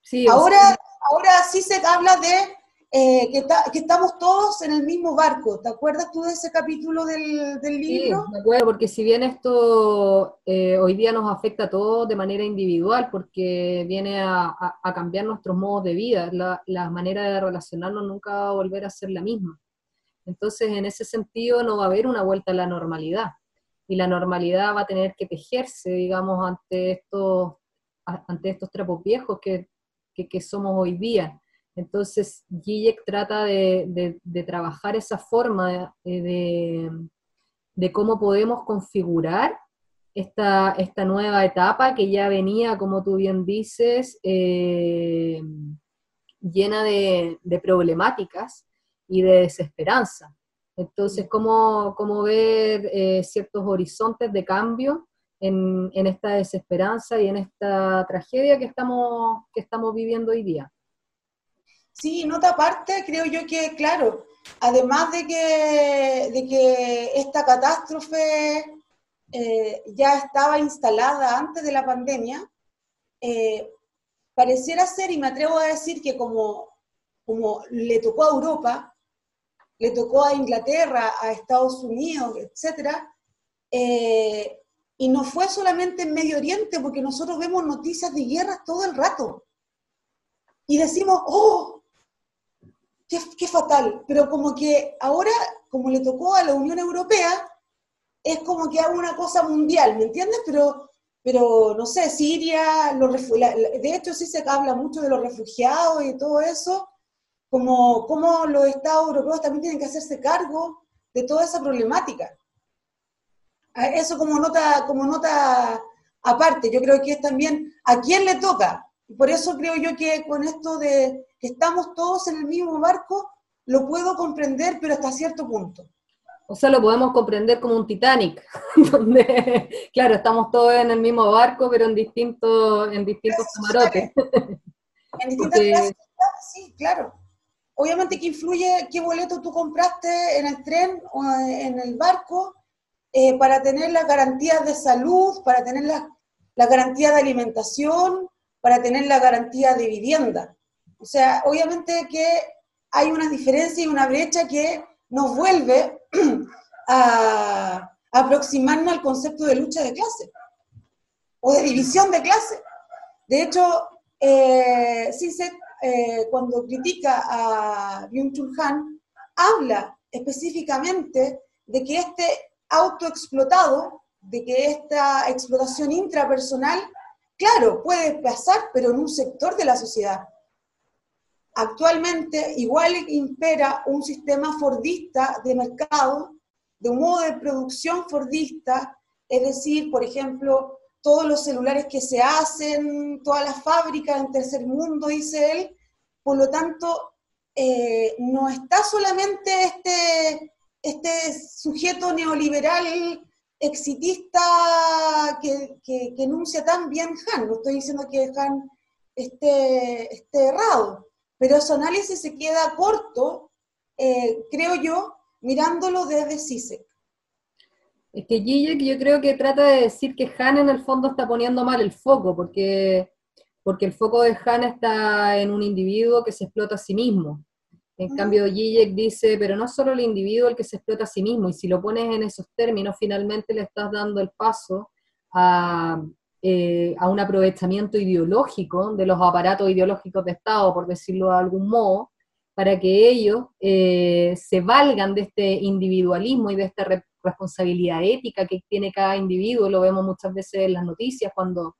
Sí, 0.00 0.28
ahora, 0.28 0.78
ahora 1.10 1.30
sí 1.50 1.60
se 1.60 1.84
habla 1.84 2.14
de 2.18 2.54
eh, 2.92 3.32
que, 3.32 3.78
estamos 3.80 4.16
todos 4.16 4.62
en 4.62 4.72
el 4.72 4.84
mismo 4.84 5.16
barco. 5.16 5.58
¿Te 5.58 5.68
acuerdas 5.68 6.12
tú 6.12 6.22
de 6.22 6.34
ese 6.34 6.52
capítulo 6.52 7.04
del, 7.04 7.60
libro? 7.80 8.24
Sí, 8.26 8.32
me 8.32 8.38
acuerdo, 8.38 8.64
porque 8.64 8.86
si 8.86 9.02
bien 9.02 9.24
esto 9.24 10.38
eh, 10.46 10.78
hoy 10.78 10.94
día 10.94 11.10
nos 11.10 11.28
afecta 11.28 11.64
a 11.64 11.70
todos 11.70 12.06
de 12.06 12.14
manera 12.14 12.44
individual, 12.44 13.08
porque 13.10 13.84
viene 13.88 14.22
a, 14.22 14.56
cambiar 14.94 15.24
nuestros 15.24 15.56
modos 15.56 15.82
de 15.82 15.94
vida, 15.94 16.30
la, 16.32 16.90
manera 16.90 17.24
de 17.24 17.40
relacionarnos 17.40 18.04
nunca 18.06 18.32
va 18.32 18.48
a 18.50 18.54
volver 18.54 18.84
a 18.84 18.90
ser 18.90 19.10
la 19.10 19.20
misma. 19.20 19.58
Entonces, 20.26 20.68
en 20.70 20.84
ese 20.84 21.04
sentido, 21.04 21.64
no 21.64 21.76
va 21.76 21.84
a 21.84 21.86
haber 21.88 22.06
una 22.06 22.22
vuelta 22.22 22.52
a 22.52 22.54
la 22.54 22.68
normalidad. 22.68 23.30
Y 23.90 23.96
la 23.96 24.06
normalidad 24.06 24.76
va 24.76 24.82
a 24.82 24.86
tener 24.86 25.16
que 25.18 25.26
tejerse, 25.26 25.90
digamos, 25.90 26.46
ante 26.46 26.92
estos, 26.92 27.54
ante 28.04 28.50
estos 28.50 28.70
trapos 28.70 29.02
viejos 29.02 29.40
que, 29.42 29.68
que, 30.14 30.40
somos 30.40 30.74
hoy 30.76 30.96
día. 30.96 31.40
Entonces, 31.74 32.44
GIEC 32.62 33.02
trata 33.04 33.44
de, 33.44 34.20
de, 34.22 34.42
trabajar 34.44 34.94
esa 34.94 35.18
forma 35.18 35.92
de, 36.04 36.88
de, 37.74 37.92
cómo 37.92 38.20
podemos 38.20 38.62
configurar 38.64 39.58
esta, 40.14 40.70
esta, 40.78 41.04
nueva 41.04 41.44
etapa 41.44 41.96
que 41.96 42.12
ya 42.12 42.28
venía, 42.28 42.78
como 42.78 43.02
tú 43.02 43.16
bien 43.16 43.44
dices, 43.44 44.20
eh, 44.22 45.42
llena 46.40 46.84
de, 46.84 47.38
problemáticas 47.60 48.68
y 49.08 49.22
de 49.22 49.40
desesperanza. 49.40 50.32
Entonces, 50.80 51.28
cómo, 51.28 51.94
cómo 51.94 52.22
ver 52.22 52.88
eh, 52.90 53.22
ciertos 53.22 53.62
horizontes 53.66 54.32
de 54.32 54.44
cambio 54.46 55.06
en, 55.38 55.90
en, 55.92 56.06
esta 56.06 56.30
desesperanza 56.30 57.20
y 57.20 57.28
en 57.28 57.36
esta 57.36 58.06
tragedia 58.08 58.58
que 58.58 58.64
estamos, 58.64 59.44
que 59.52 59.60
estamos 59.60 59.94
viviendo 59.94 60.32
hoy 60.32 60.42
día. 60.42 60.72
Sí, 61.92 62.24
nota 62.24 62.50
aparte, 62.50 63.04
creo 63.04 63.26
yo 63.26 63.46
que, 63.46 63.74
claro, 63.76 64.24
además 64.60 65.12
de 65.12 65.26
que, 65.26 66.30
de 66.32 66.46
que 66.48 67.10
esta 67.14 67.44
catástrofe 67.44 68.64
eh, 69.32 69.82
ya 69.88 70.16
estaba 70.16 70.58
instalada 70.58 71.36
antes 71.36 71.62
de 71.62 71.72
la 71.72 71.84
pandemia, 71.84 72.50
eh, 73.20 73.70
pareciera 74.34 74.86
ser, 74.86 75.10
y 75.10 75.18
me 75.18 75.26
atrevo 75.26 75.58
a 75.58 75.66
decir 75.66 76.00
que 76.00 76.16
como, 76.16 76.70
como 77.26 77.64
le 77.70 77.98
tocó 77.98 78.24
a 78.24 78.30
Europa, 78.30 78.96
le 79.80 79.90
tocó 79.90 80.24
a 80.24 80.34
Inglaterra, 80.34 81.14
a 81.20 81.32
Estados 81.32 81.82
Unidos, 81.82 82.36
etc., 82.36 82.90
eh, 83.72 84.58
y 84.98 85.08
no 85.08 85.24
fue 85.24 85.48
solamente 85.48 86.02
en 86.02 86.12
Medio 86.12 86.36
Oriente, 86.36 86.78
porque 86.80 87.00
nosotros 87.00 87.38
vemos 87.38 87.64
noticias 87.64 88.14
de 88.14 88.24
guerras 88.24 88.60
todo 88.66 88.84
el 88.84 88.94
rato. 88.94 89.46
Y 90.66 90.76
decimos, 90.76 91.18
oh, 91.26 91.82
qué, 93.08 93.48
fatal. 93.48 94.04
Pero 94.06 94.28
como 94.28 94.54
que 94.54 94.96
ahora, 95.00 95.30
como 95.70 95.88
le 95.88 96.00
tocó 96.00 96.34
a 96.34 96.44
la 96.44 96.52
Unión 96.52 96.78
Europea, 96.78 97.50
es 98.22 98.40
como 98.40 98.68
que 98.68 98.78
haga 98.78 98.92
una 98.92 99.16
cosa 99.16 99.42
mundial, 99.42 99.96
¿me 99.96 100.04
entiendes? 100.04 100.40
Pero 100.44 100.90
pero 101.22 101.74
no 101.76 101.84
sé, 101.84 102.08
Siria, 102.08 102.92
los 102.94 103.12
de 103.12 103.94
hecho 103.94 104.14
sí 104.14 104.26
se 104.26 104.42
habla 104.46 104.74
mucho 104.74 105.02
de 105.02 105.10
los 105.10 105.20
refugiados 105.20 106.02
y 106.02 106.16
todo 106.16 106.40
eso, 106.40 106.88
como, 107.50 108.06
como 108.06 108.46
los 108.46 108.66
estados 108.66 109.08
europeos 109.08 109.40
también 109.40 109.62
tienen 109.62 109.78
que 109.80 109.86
hacerse 109.86 110.20
cargo 110.20 110.84
de 111.12 111.24
toda 111.24 111.44
esa 111.44 111.60
problemática. 111.60 112.30
Eso 113.74 114.16
como 114.16 114.38
nota, 114.38 114.84
como 114.86 115.04
nota 115.04 115.82
aparte, 116.22 116.70
yo 116.70 116.80
creo 116.80 117.02
que 117.02 117.12
es 117.12 117.20
también 117.20 117.72
a 117.84 118.00
quién 118.00 118.24
le 118.24 118.36
toca. 118.36 118.86
Por 119.18 119.28
eso 119.28 119.56
creo 119.56 119.74
yo 119.76 119.96
que 119.96 120.24
con 120.26 120.44
esto 120.44 120.78
de 120.78 121.26
que 121.40 121.48
estamos 121.48 121.94
todos 121.94 122.28
en 122.28 122.36
el 122.38 122.44
mismo 122.44 122.78
barco, 122.78 123.30
lo 123.66 123.86
puedo 123.86 124.14
comprender, 124.14 124.78
pero 124.80 124.94
hasta 124.94 125.10
cierto 125.10 125.46
punto. 125.48 125.86
O 126.46 126.56
sea, 126.56 126.68
lo 126.68 126.80
podemos 126.80 127.12
comprender 127.12 127.60
como 127.60 127.76
un 127.76 127.86
Titanic, 127.86 128.42
donde, 128.90 129.90
claro, 129.92 130.14
estamos 130.14 130.50
todos 130.50 130.74
en 130.74 130.90
el 130.90 131.00
mismo 131.00 131.30
barco, 131.30 131.68
pero 131.70 131.86
en 131.86 131.94
distintos, 131.94 132.92
en 132.92 133.04
distintos 133.04 133.46
camarotes. 133.54 134.10
En 135.18 135.28
distintas 135.28 135.60
clases, 135.60 135.96
sí, 136.52 136.74
claro. 136.76 137.14
Obviamente 137.80 138.20
que 138.20 138.26
influye 138.26 138.88
qué 138.92 139.00
boleto 139.00 139.40
tú 139.40 139.50
compraste 139.50 140.38
en 140.38 140.46
el 140.48 140.62
tren 140.62 141.02
o 141.14 141.24
en 141.24 141.80
el 141.80 141.96
barco 141.96 142.54
eh, 143.10 143.38
para 143.38 143.62
tener 143.62 143.90
las 143.90 144.06
garantías 144.06 144.66
de 144.66 144.74
salud, 144.74 145.42
para 145.44 145.64
tener 145.64 145.84
la, 145.84 146.06
garantía 146.66 147.10
de 147.10 147.20
alimentación, 147.22 148.28
para 148.60 148.82
tener 148.82 149.06
la 149.06 149.18
garantía 149.18 149.72
de 149.72 149.86
vivienda. 149.86 150.54
O 150.98 151.06
sea, 151.06 151.42
obviamente 151.46 152.06
que 152.10 152.26
hay 152.90 153.10
una 153.10 153.30
diferencia 153.30 153.82
y 153.82 153.86
una 153.86 154.06
brecha 154.06 154.46
que 154.46 154.84
nos 155.08 155.34
vuelve 155.34 156.02
a, 156.86 157.96
aproximarnos 158.12 158.92
al 158.92 159.00
concepto 159.00 159.44
de 159.44 159.54
lucha 159.54 159.82
de 159.82 159.94
clase 159.94 160.30
o 161.40 161.54
de 161.54 161.62
división 161.62 162.10
de 162.10 162.20
clase. 162.20 162.62
De 163.26 163.40
hecho, 163.40 163.88
eh, 164.20 165.10
eh 165.82 166.28
cuando 166.30 166.64
critica 166.64 167.22
a 167.24 168.08
Byung-Chul 168.10 168.54
Han, 168.60 169.00
habla 169.36 169.98
específicamente 170.10 171.40
de 171.66 171.84
que 171.84 171.98
este 171.98 172.24
autoexplotado, 172.68 174.02
de 174.20 174.44
que 174.44 174.70
esta 174.72 175.28
explotación 175.30 175.92
intrapersonal, 175.92 176.80
claro, 177.36 177.82
puede 177.82 178.20
pasar, 178.20 178.70
pero 178.72 178.90
en 178.90 178.98
un 179.00 179.08
sector 179.08 179.56
de 179.56 179.64
la 179.64 179.76
sociedad. 179.76 180.28
Actualmente 181.54 182.54
igual 182.56 182.92
impera 183.08 183.82
un 183.86 184.02
sistema 184.02 184.58
fordista 184.58 185.40
de 185.44 185.54
mercado, 185.54 186.36
de 186.78 186.90
un 186.90 186.98
modo 187.00 187.22
de 187.22 187.34
producción 187.34 188.08
fordista, 188.08 188.96
es 189.28 189.42
decir, 189.42 189.90
por 189.90 190.04
ejemplo, 190.04 190.79
todos 191.02 191.26
los 191.26 191.44
celulares 191.44 191.86
que 191.86 192.00
se 192.00 192.20
hacen, 192.20 193.22
todas 193.22 193.44
las 193.44 193.62
fábricas 193.62 194.20
en 194.20 194.32
tercer 194.32 194.66
mundo, 194.66 195.08
dice 195.08 195.52
él, 195.52 195.76
por 196.22 196.36
lo 196.36 196.50
tanto, 196.50 197.14
eh, 197.54 198.14
no 198.18 198.48
está 198.48 198.82
solamente 198.84 199.64
este, 199.64 200.52
este 200.82 201.48
sujeto 201.48 202.12
neoliberal 202.12 203.26
exitista 203.58 204.40
que, 205.42 205.80
que, 205.84 206.14
enuncia 206.16 206.64
tan 206.64 206.88
bien 206.88 207.10
Han, 207.34 207.48
no 207.48 207.54
estoy 207.54 207.74
diciendo 207.74 208.08
que 208.10 208.32
Han 208.36 208.70
esté, 209.14 210.14
esté 210.14 210.46
errado, 210.46 211.08
pero 211.38 211.60
su 211.60 211.74
análisis 211.74 212.20
se 212.20 212.36
queda 212.36 212.74
corto, 212.76 213.50
eh, 213.96 214.46
creo 214.50 214.76
yo, 214.76 215.14
mirándolo 215.40 216.06
desde 216.06 216.38
CISEC. 216.38 216.89
Es 218.12 218.26
que 218.26 218.40
Gijek 218.40 218.80
yo 218.80 218.98
creo 218.98 219.20
que 219.20 219.34
trata 219.34 219.64
de 219.66 219.82
decir 219.82 220.16
que 220.16 220.32
Han 220.38 220.58
en 220.58 220.68
el 220.68 220.80
fondo 220.80 221.08
está 221.08 221.28
poniendo 221.28 221.64
mal 221.64 221.80
el 221.80 221.92
foco, 221.92 222.34
porque, 222.34 223.10
porque 223.62 223.86
el 223.86 223.92
foco 223.92 224.22
de 224.22 224.36
Han 224.44 224.64
está 224.64 225.38
en 225.38 225.50
un 225.50 225.62
individuo 225.62 226.24
que 226.24 226.32
se 226.32 226.44
explota 226.44 226.74
a 226.74 226.78
sí 226.78 226.94
mismo. 226.94 227.44
En 227.96 228.16
cambio, 228.16 228.46
Gijek 228.46 228.94
dice, 228.94 229.36
pero 229.38 229.56
no 229.56 229.68
solo 229.68 229.92
el 229.92 230.00
individuo 230.00 230.48
el 230.48 230.56
que 230.56 230.64
se 230.64 230.76
explota 230.76 231.04
a 231.04 231.06
sí 231.06 231.22
mismo, 231.22 231.50
y 231.50 231.52
si 231.52 231.68
lo 231.68 231.82
pones 231.82 232.04
en 232.04 232.22
esos 232.22 232.46
términos, 232.56 232.96
finalmente 232.98 233.52
le 233.52 233.62
estás 233.62 233.92
dando 233.92 234.22
el 234.22 234.30
paso 234.30 234.90
a, 235.34 236.02
eh, 236.40 236.96
a 236.98 237.10
un 237.10 237.20
aprovechamiento 237.20 237.98
ideológico 237.98 238.96
de 238.96 239.04
los 239.04 239.20
aparatos 239.20 239.68
ideológicos 239.68 240.24
de 240.24 240.32
Estado, 240.32 240.72
por 240.72 240.86
decirlo 240.86 241.28
de 241.28 241.36
algún 241.36 241.68
modo, 241.68 242.10
para 242.60 242.78
que 242.78 243.08
ellos 243.08 243.46
eh, 243.58 244.34
se 244.36 244.60
valgan 244.60 245.14
de 245.14 245.22
este 245.22 245.50
individualismo 245.50 246.50
y 246.50 246.56
de 246.56 246.64
esta 246.64 246.84
responsabilidad 247.22 248.02
ética 248.02 248.46
que 248.46 248.60
tiene 248.68 248.92
cada 248.92 249.16
individuo, 249.16 249.70
lo 249.70 249.80
vemos 249.80 250.04
muchas 250.04 250.34
veces 250.34 250.60
en 250.60 250.74
las 250.74 250.84
noticias 250.84 251.32
cuando, 251.34 251.76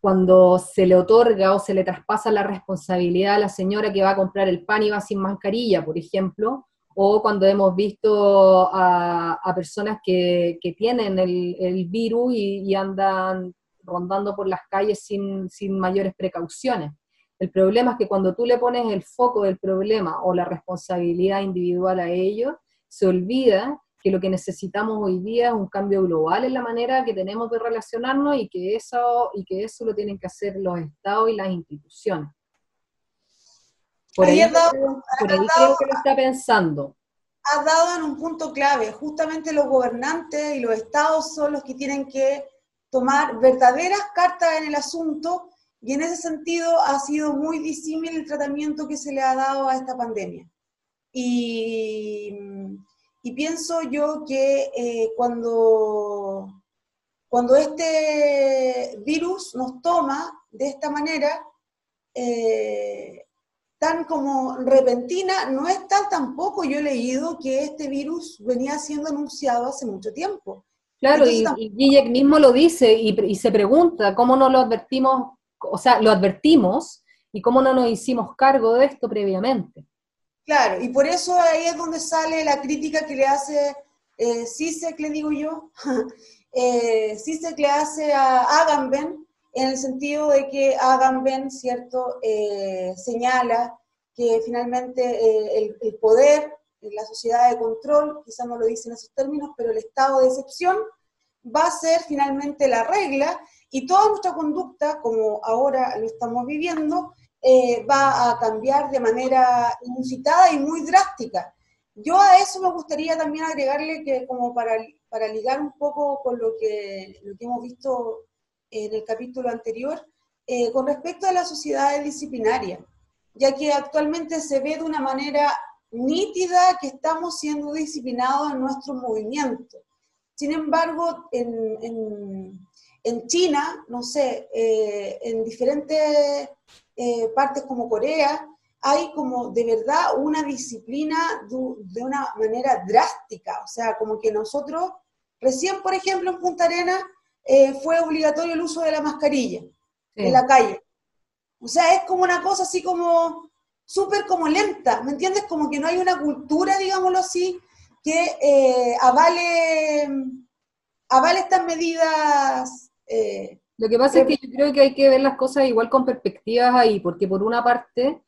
cuando 0.00 0.58
se 0.58 0.84
le 0.84 0.96
otorga 0.96 1.54
o 1.54 1.60
se 1.60 1.74
le 1.74 1.84
traspasa 1.84 2.32
la 2.32 2.42
responsabilidad 2.42 3.36
a 3.36 3.38
la 3.38 3.48
señora 3.48 3.92
que 3.92 4.02
va 4.02 4.10
a 4.10 4.16
comprar 4.16 4.48
el 4.48 4.64
pan 4.64 4.82
y 4.82 4.90
va 4.90 5.00
sin 5.00 5.20
mascarilla, 5.20 5.84
por 5.84 5.96
ejemplo, 5.96 6.66
o 6.96 7.22
cuando 7.22 7.46
hemos 7.46 7.76
visto 7.76 8.68
a, 8.72 9.52
personas 9.54 10.00
que, 10.04 10.58
tienen 10.76 11.20
el, 11.20 11.86
virus 11.88 12.32
y, 12.34 12.74
andan 12.74 13.54
rondando 13.84 14.34
por 14.34 14.48
las 14.48 14.62
calles 14.68 15.04
sin, 15.04 15.48
mayores 15.78 16.14
precauciones. 16.16 16.90
El 17.38 17.50
problema 17.50 17.92
es 17.92 17.98
que 17.98 18.08
cuando 18.08 18.34
tú 18.34 18.46
le 18.46 18.58
pones 18.58 18.90
el 18.92 19.02
foco 19.02 19.42
del 19.42 19.58
problema 19.58 20.22
o 20.22 20.34
la 20.34 20.44
responsabilidad 20.44 21.42
individual 21.42 22.00
a 22.00 22.08
ellos, 22.08 22.54
se 22.88 23.06
olvida 23.06 23.80
que 24.02 24.10
lo 24.10 24.20
que 24.20 24.30
necesitamos 24.30 24.98
hoy 25.02 25.18
día 25.18 25.48
es 25.48 25.54
un 25.54 25.66
cambio 25.66 26.02
global 26.02 26.44
en 26.44 26.54
la 26.54 26.62
manera 26.62 27.04
que 27.04 27.12
tenemos 27.12 27.50
de 27.50 27.58
relacionarnos 27.58 28.36
y 28.36 28.48
que 28.48 28.76
eso, 28.76 29.30
y 29.34 29.44
que 29.44 29.64
eso 29.64 29.84
lo 29.84 29.94
tienen 29.94 30.18
que 30.18 30.28
hacer 30.28 30.56
los 30.56 30.78
estados 30.78 31.28
y 31.28 31.34
las 31.34 31.50
instituciones. 31.50 32.30
Por 34.14 34.26
ahí, 34.26 34.40
creo 34.40 35.76
que 35.78 35.86
lo 35.86 35.92
está 35.92 36.16
pensando. 36.16 36.96
Has 37.42 37.64
dado 37.64 37.96
en 37.96 38.02
un 38.04 38.16
punto 38.16 38.52
clave. 38.52 38.90
Justamente 38.92 39.52
los 39.52 39.66
gobernantes 39.66 40.56
y 40.56 40.60
los 40.60 40.72
estados 40.72 41.34
son 41.34 41.52
los 41.52 41.62
que 41.62 41.74
tienen 41.74 42.06
que 42.06 42.48
tomar 42.90 43.38
verdaderas 43.40 44.00
cartas 44.14 44.48
en 44.58 44.68
el 44.68 44.74
asunto 44.74 45.50
y 45.86 45.92
en 45.92 46.02
ese 46.02 46.16
sentido 46.16 46.80
ha 46.80 46.98
sido 46.98 47.34
muy 47.34 47.60
disímil 47.60 48.16
el 48.16 48.26
tratamiento 48.26 48.88
que 48.88 48.96
se 48.96 49.12
le 49.12 49.22
ha 49.22 49.36
dado 49.36 49.68
a 49.68 49.76
esta 49.76 49.96
pandemia. 49.96 50.50
Y, 51.12 52.36
pienso 53.36 53.82
yo 53.82 54.24
que 54.26 54.72
eh, 54.76 55.12
cuando, 55.16 56.48
cuando 57.28 57.54
este 57.54 58.98
virus 59.04 59.54
nos 59.54 59.80
toma 59.80 60.32
de 60.50 60.68
esta 60.68 60.90
manera, 60.90 61.46
eh, 62.12 63.24
tan 63.78 64.04
como 64.06 64.56
repentina, 64.56 65.48
no 65.50 65.68
es 65.68 65.86
tal 65.86 66.08
tampoco. 66.10 66.64
Yo 66.64 66.80
he 66.80 66.82
leído 66.82 67.38
que 67.38 67.62
este 67.62 67.88
virus 67.88 68.38
venía 68.40 68.76
siendo 68.80 69.08
anunciado 69.08 69.66
hace 69.66 69.86
mucho 69.86 70.12
tiempo. 70.12 70.64
Claro, 70.98 71.26
y, 71.28 71.44
y 71.76 72.08
mismo 72.08 72.40
lo 72.40 72.50
dice 72.52 72.92
y, 72.92 73.34
se 73.36 73.52
pregunta 73.52 74.16
cómo 74.16 74.34
no 74.34 74.48
lo 74.48 74.58
advertimos, 74.58 75.36
o 75.60 75.78
sea, 75.78 76.00
lo 76.00 76.10
advertimos 76.10 77.02
y 77.32 77.42
cómo 77.42 77.62
no 77.62 77.74
nos 77.74 77.88
hicimos 77.88 78.34
cargo 78.36 78.74
de 78.74 78.86
esto 78.86 79.08
previamente. 79.08 79.86
Claro, 80.44 80.80
y 80.80 80.88
por 80.90 81.06
eso 81.06 81.38
ahí 81.40 81.66
es 81.66 81.76
donde 81.76 81.98
sale 81.98 82.44
la 82.44 82.60
crítica 82.60 83.04
que 83.04 83.16
le 83.16 83.26
hace 83.26 83.74
eh, 84.18 84.44
le 84.98 85.10
digo 85.10 85.30
yo, 85.32 85.70
eh, 86.52 87.18
CISEC 87.18 87.58
le 87.58 87.66
hace 87.66 88.12
a 88.12 88.62
Agamben, 88.62 89.26
en 89.52 89.68
el 89.68 89.78
sentido 89.78 90.28
de 90.28 90.48
que 90.48 90.76
Agamben, 90.76 91.50
¿cierto?, 91.50 92.18
eh, 92.22 92.94
señala 92.96 93.78
que 94.14 94.40
finalmente 94.44 95.02
eh, 95.02 95.76
el, 95.80 95.94
poder, 95.96 96.52
la 96.80 97.04
sociedad 97.04 97.50
de 97.50 97.58
control, 97.58 98.22
quizás 98.24 98.46
no 98.46 98.58
lo 98.58 98.66
dice 98.66 98.88
en 98.88 98.94
esos 98.94 99.12
términos, 99.14 99.50
pero 99.56 99.70
el 99.70 99.78
estado 99.78 100.20
de 100.20 100.28
excepción 100.28 100.76
va 101.44 101.66
a 101.66 101.70
ser 101.70 102.00
finalmente 102.02 102.68
la 102.68 102.84
regla 102.84 103.38
y 103.70 103.86
toda 103.86 104.08
nuestra 104.08 104.34
conducta, 104.34 105.00
como 105.00 105.40
ahora 105.44 105.98
lo 105.98 106.06
estamos 106.06 106.46
viviendo, 106.46 107.12
eh, 107.42 107.84
va 107.84 108.30
a 108.30 108.38
cambiar 108.38 108.90
de 108.90 109.00
manera 109.00 109.72
inusitada 109.82 110.52
y 110.52 110.58
muy 110.58 110.82
drástica. 110.82 111.54
Yo 111.94 112.18
a 112.18 112.38
eso 112.38 112.60
me 112.60 112.70
gustaría 112.70 113.16
también 113.16 113.44
agregarle 113.44 114.04
que 114.04 114.26
como 114.26 114.54
para, 114.54 114.76
para 115.08 115.28
ligar 115.28 115.60
un 115.60 115.72
poco 115.78 116.20
con 116.22 116.38
lo 116.38 116.52
que, 116.60 117.20
lo 117.22 117.36
que 117.36 117.44
hemos 117.44 117.62
visto 117.62 118.26
en 118.70 118.94
el 118.94 119.04
capítulo 119.04 119.48
anterior, 119.48 120.00
eh, 120.46 120.70
con 120.72 120.86
respecto 120.86 121.26
a 121.26 121.32
las 121.32 121.48
sociedades 121.48 122.04
disciplinarias, 122.04 122.80
ya 123.34 123.54
que 123.54 123.72
actualmente 123.72 124.40
se 124.40 124.60
ve 124.60 124.76
de 124.76 124.82
una 124.82 125.00
manera 125.00 125.52
nítida 125.90 126.78
que 126.80 126.88
estamos 126.88 127.38
siendo 127.38 127.72
disciplinados 127.72 128.52
en 128.52 128.60
nuestro 128.60 128.94
movimiento. 128.94 129.78
Sin 130.34 130.52
embargo, 130.52 131.28
en, 131.32 131.78
en, 131.82 132.65
China, 133.28 133.84
no 133.86 134.02
sé, 134.02 134.48
eh, 134.52 135.18
en 135.22 135.44
diferentes 135.44 136.48
eh, 136.96 137.28
partes 137.36 137.62
como 137.62 137.88
Corea, 137.88 138.48
hay 138.80 139.12
como 139.12 139.50
de 139.50 139.64
verdad 139.64 140.18
una 140.18 140.42
disciplina 140.42 141.16
de 141.48 142.02
una 142.02 142.34
manera 142.36 142.84
drástica, 142.86 143.60
o 143.64 143.68
sea, 143.68 143.96
como 143.96 144.18
que 144.18 144.32
nosotros, 144.32 144.90
recién 145.40 145.82
por 145.82 145.94
ejemplo 145.94 146.30
en 146.30 146.40
Punta 146.40 146.64
Arena, 146.64 146.98
eh, 147.44 147.74
fue 147.74 148.00
obligatorio 148.00 148.54
el 148.54 148.60
uso 148.60 148.80
de 148.80 148.90
la 148.90 149.00
mascarilla 149.00 149.62
en 150.16 150.32
la 150.32 150.44
calle. 150.44 150.82
O 151.60 151.68
sea, 151.68 151.94
es 151.94 152.02
como 152.04 152.24
una 152.24 152.42
cosa 152.42 152.64
así 152.64 152.82
como 152.82 153.50
súper 153.84 154.26
como 154.26 154.48
lenta, 154.48 155.02
¿me 155.02 155.12
entiendes? 155.12 155.44
Como 155.44 155.70
que 155.70 155.78
no 155.78 155.86
hay 155.86 155.98
una 155.98 156.18
cultura, 156.18 156.76
digámoslo 156.76 157.18
así, 157.18 157.60
que 158.02 158.96
avale, 159.00 160.08
avale 161.08 161.38
estas 161.40 161.64
medidas. 161.64 162.85
Eh, 163.08 163.60
Lo 163.78 163.88
que 163.88 163.98
pasa 163.98 164.20
es 164.20 164.26
que 164.26 164.38
yo 164.40 164.52
creo 164.52 164.72
que 164.72 164.80
hay 164.80 164.94
que 164.94 165.08
ver 165.08 165.20
las 165.20 165.36
cosas 165.36 165.66
igual 165.66 165.88
con 165.88 166.04
perspectivas 166.04 166.74
ahí, 166.74 167.00
porque 167.00 167.28
por 167.28 167.42
una 167.42 167.62
parte, 167.62 168.22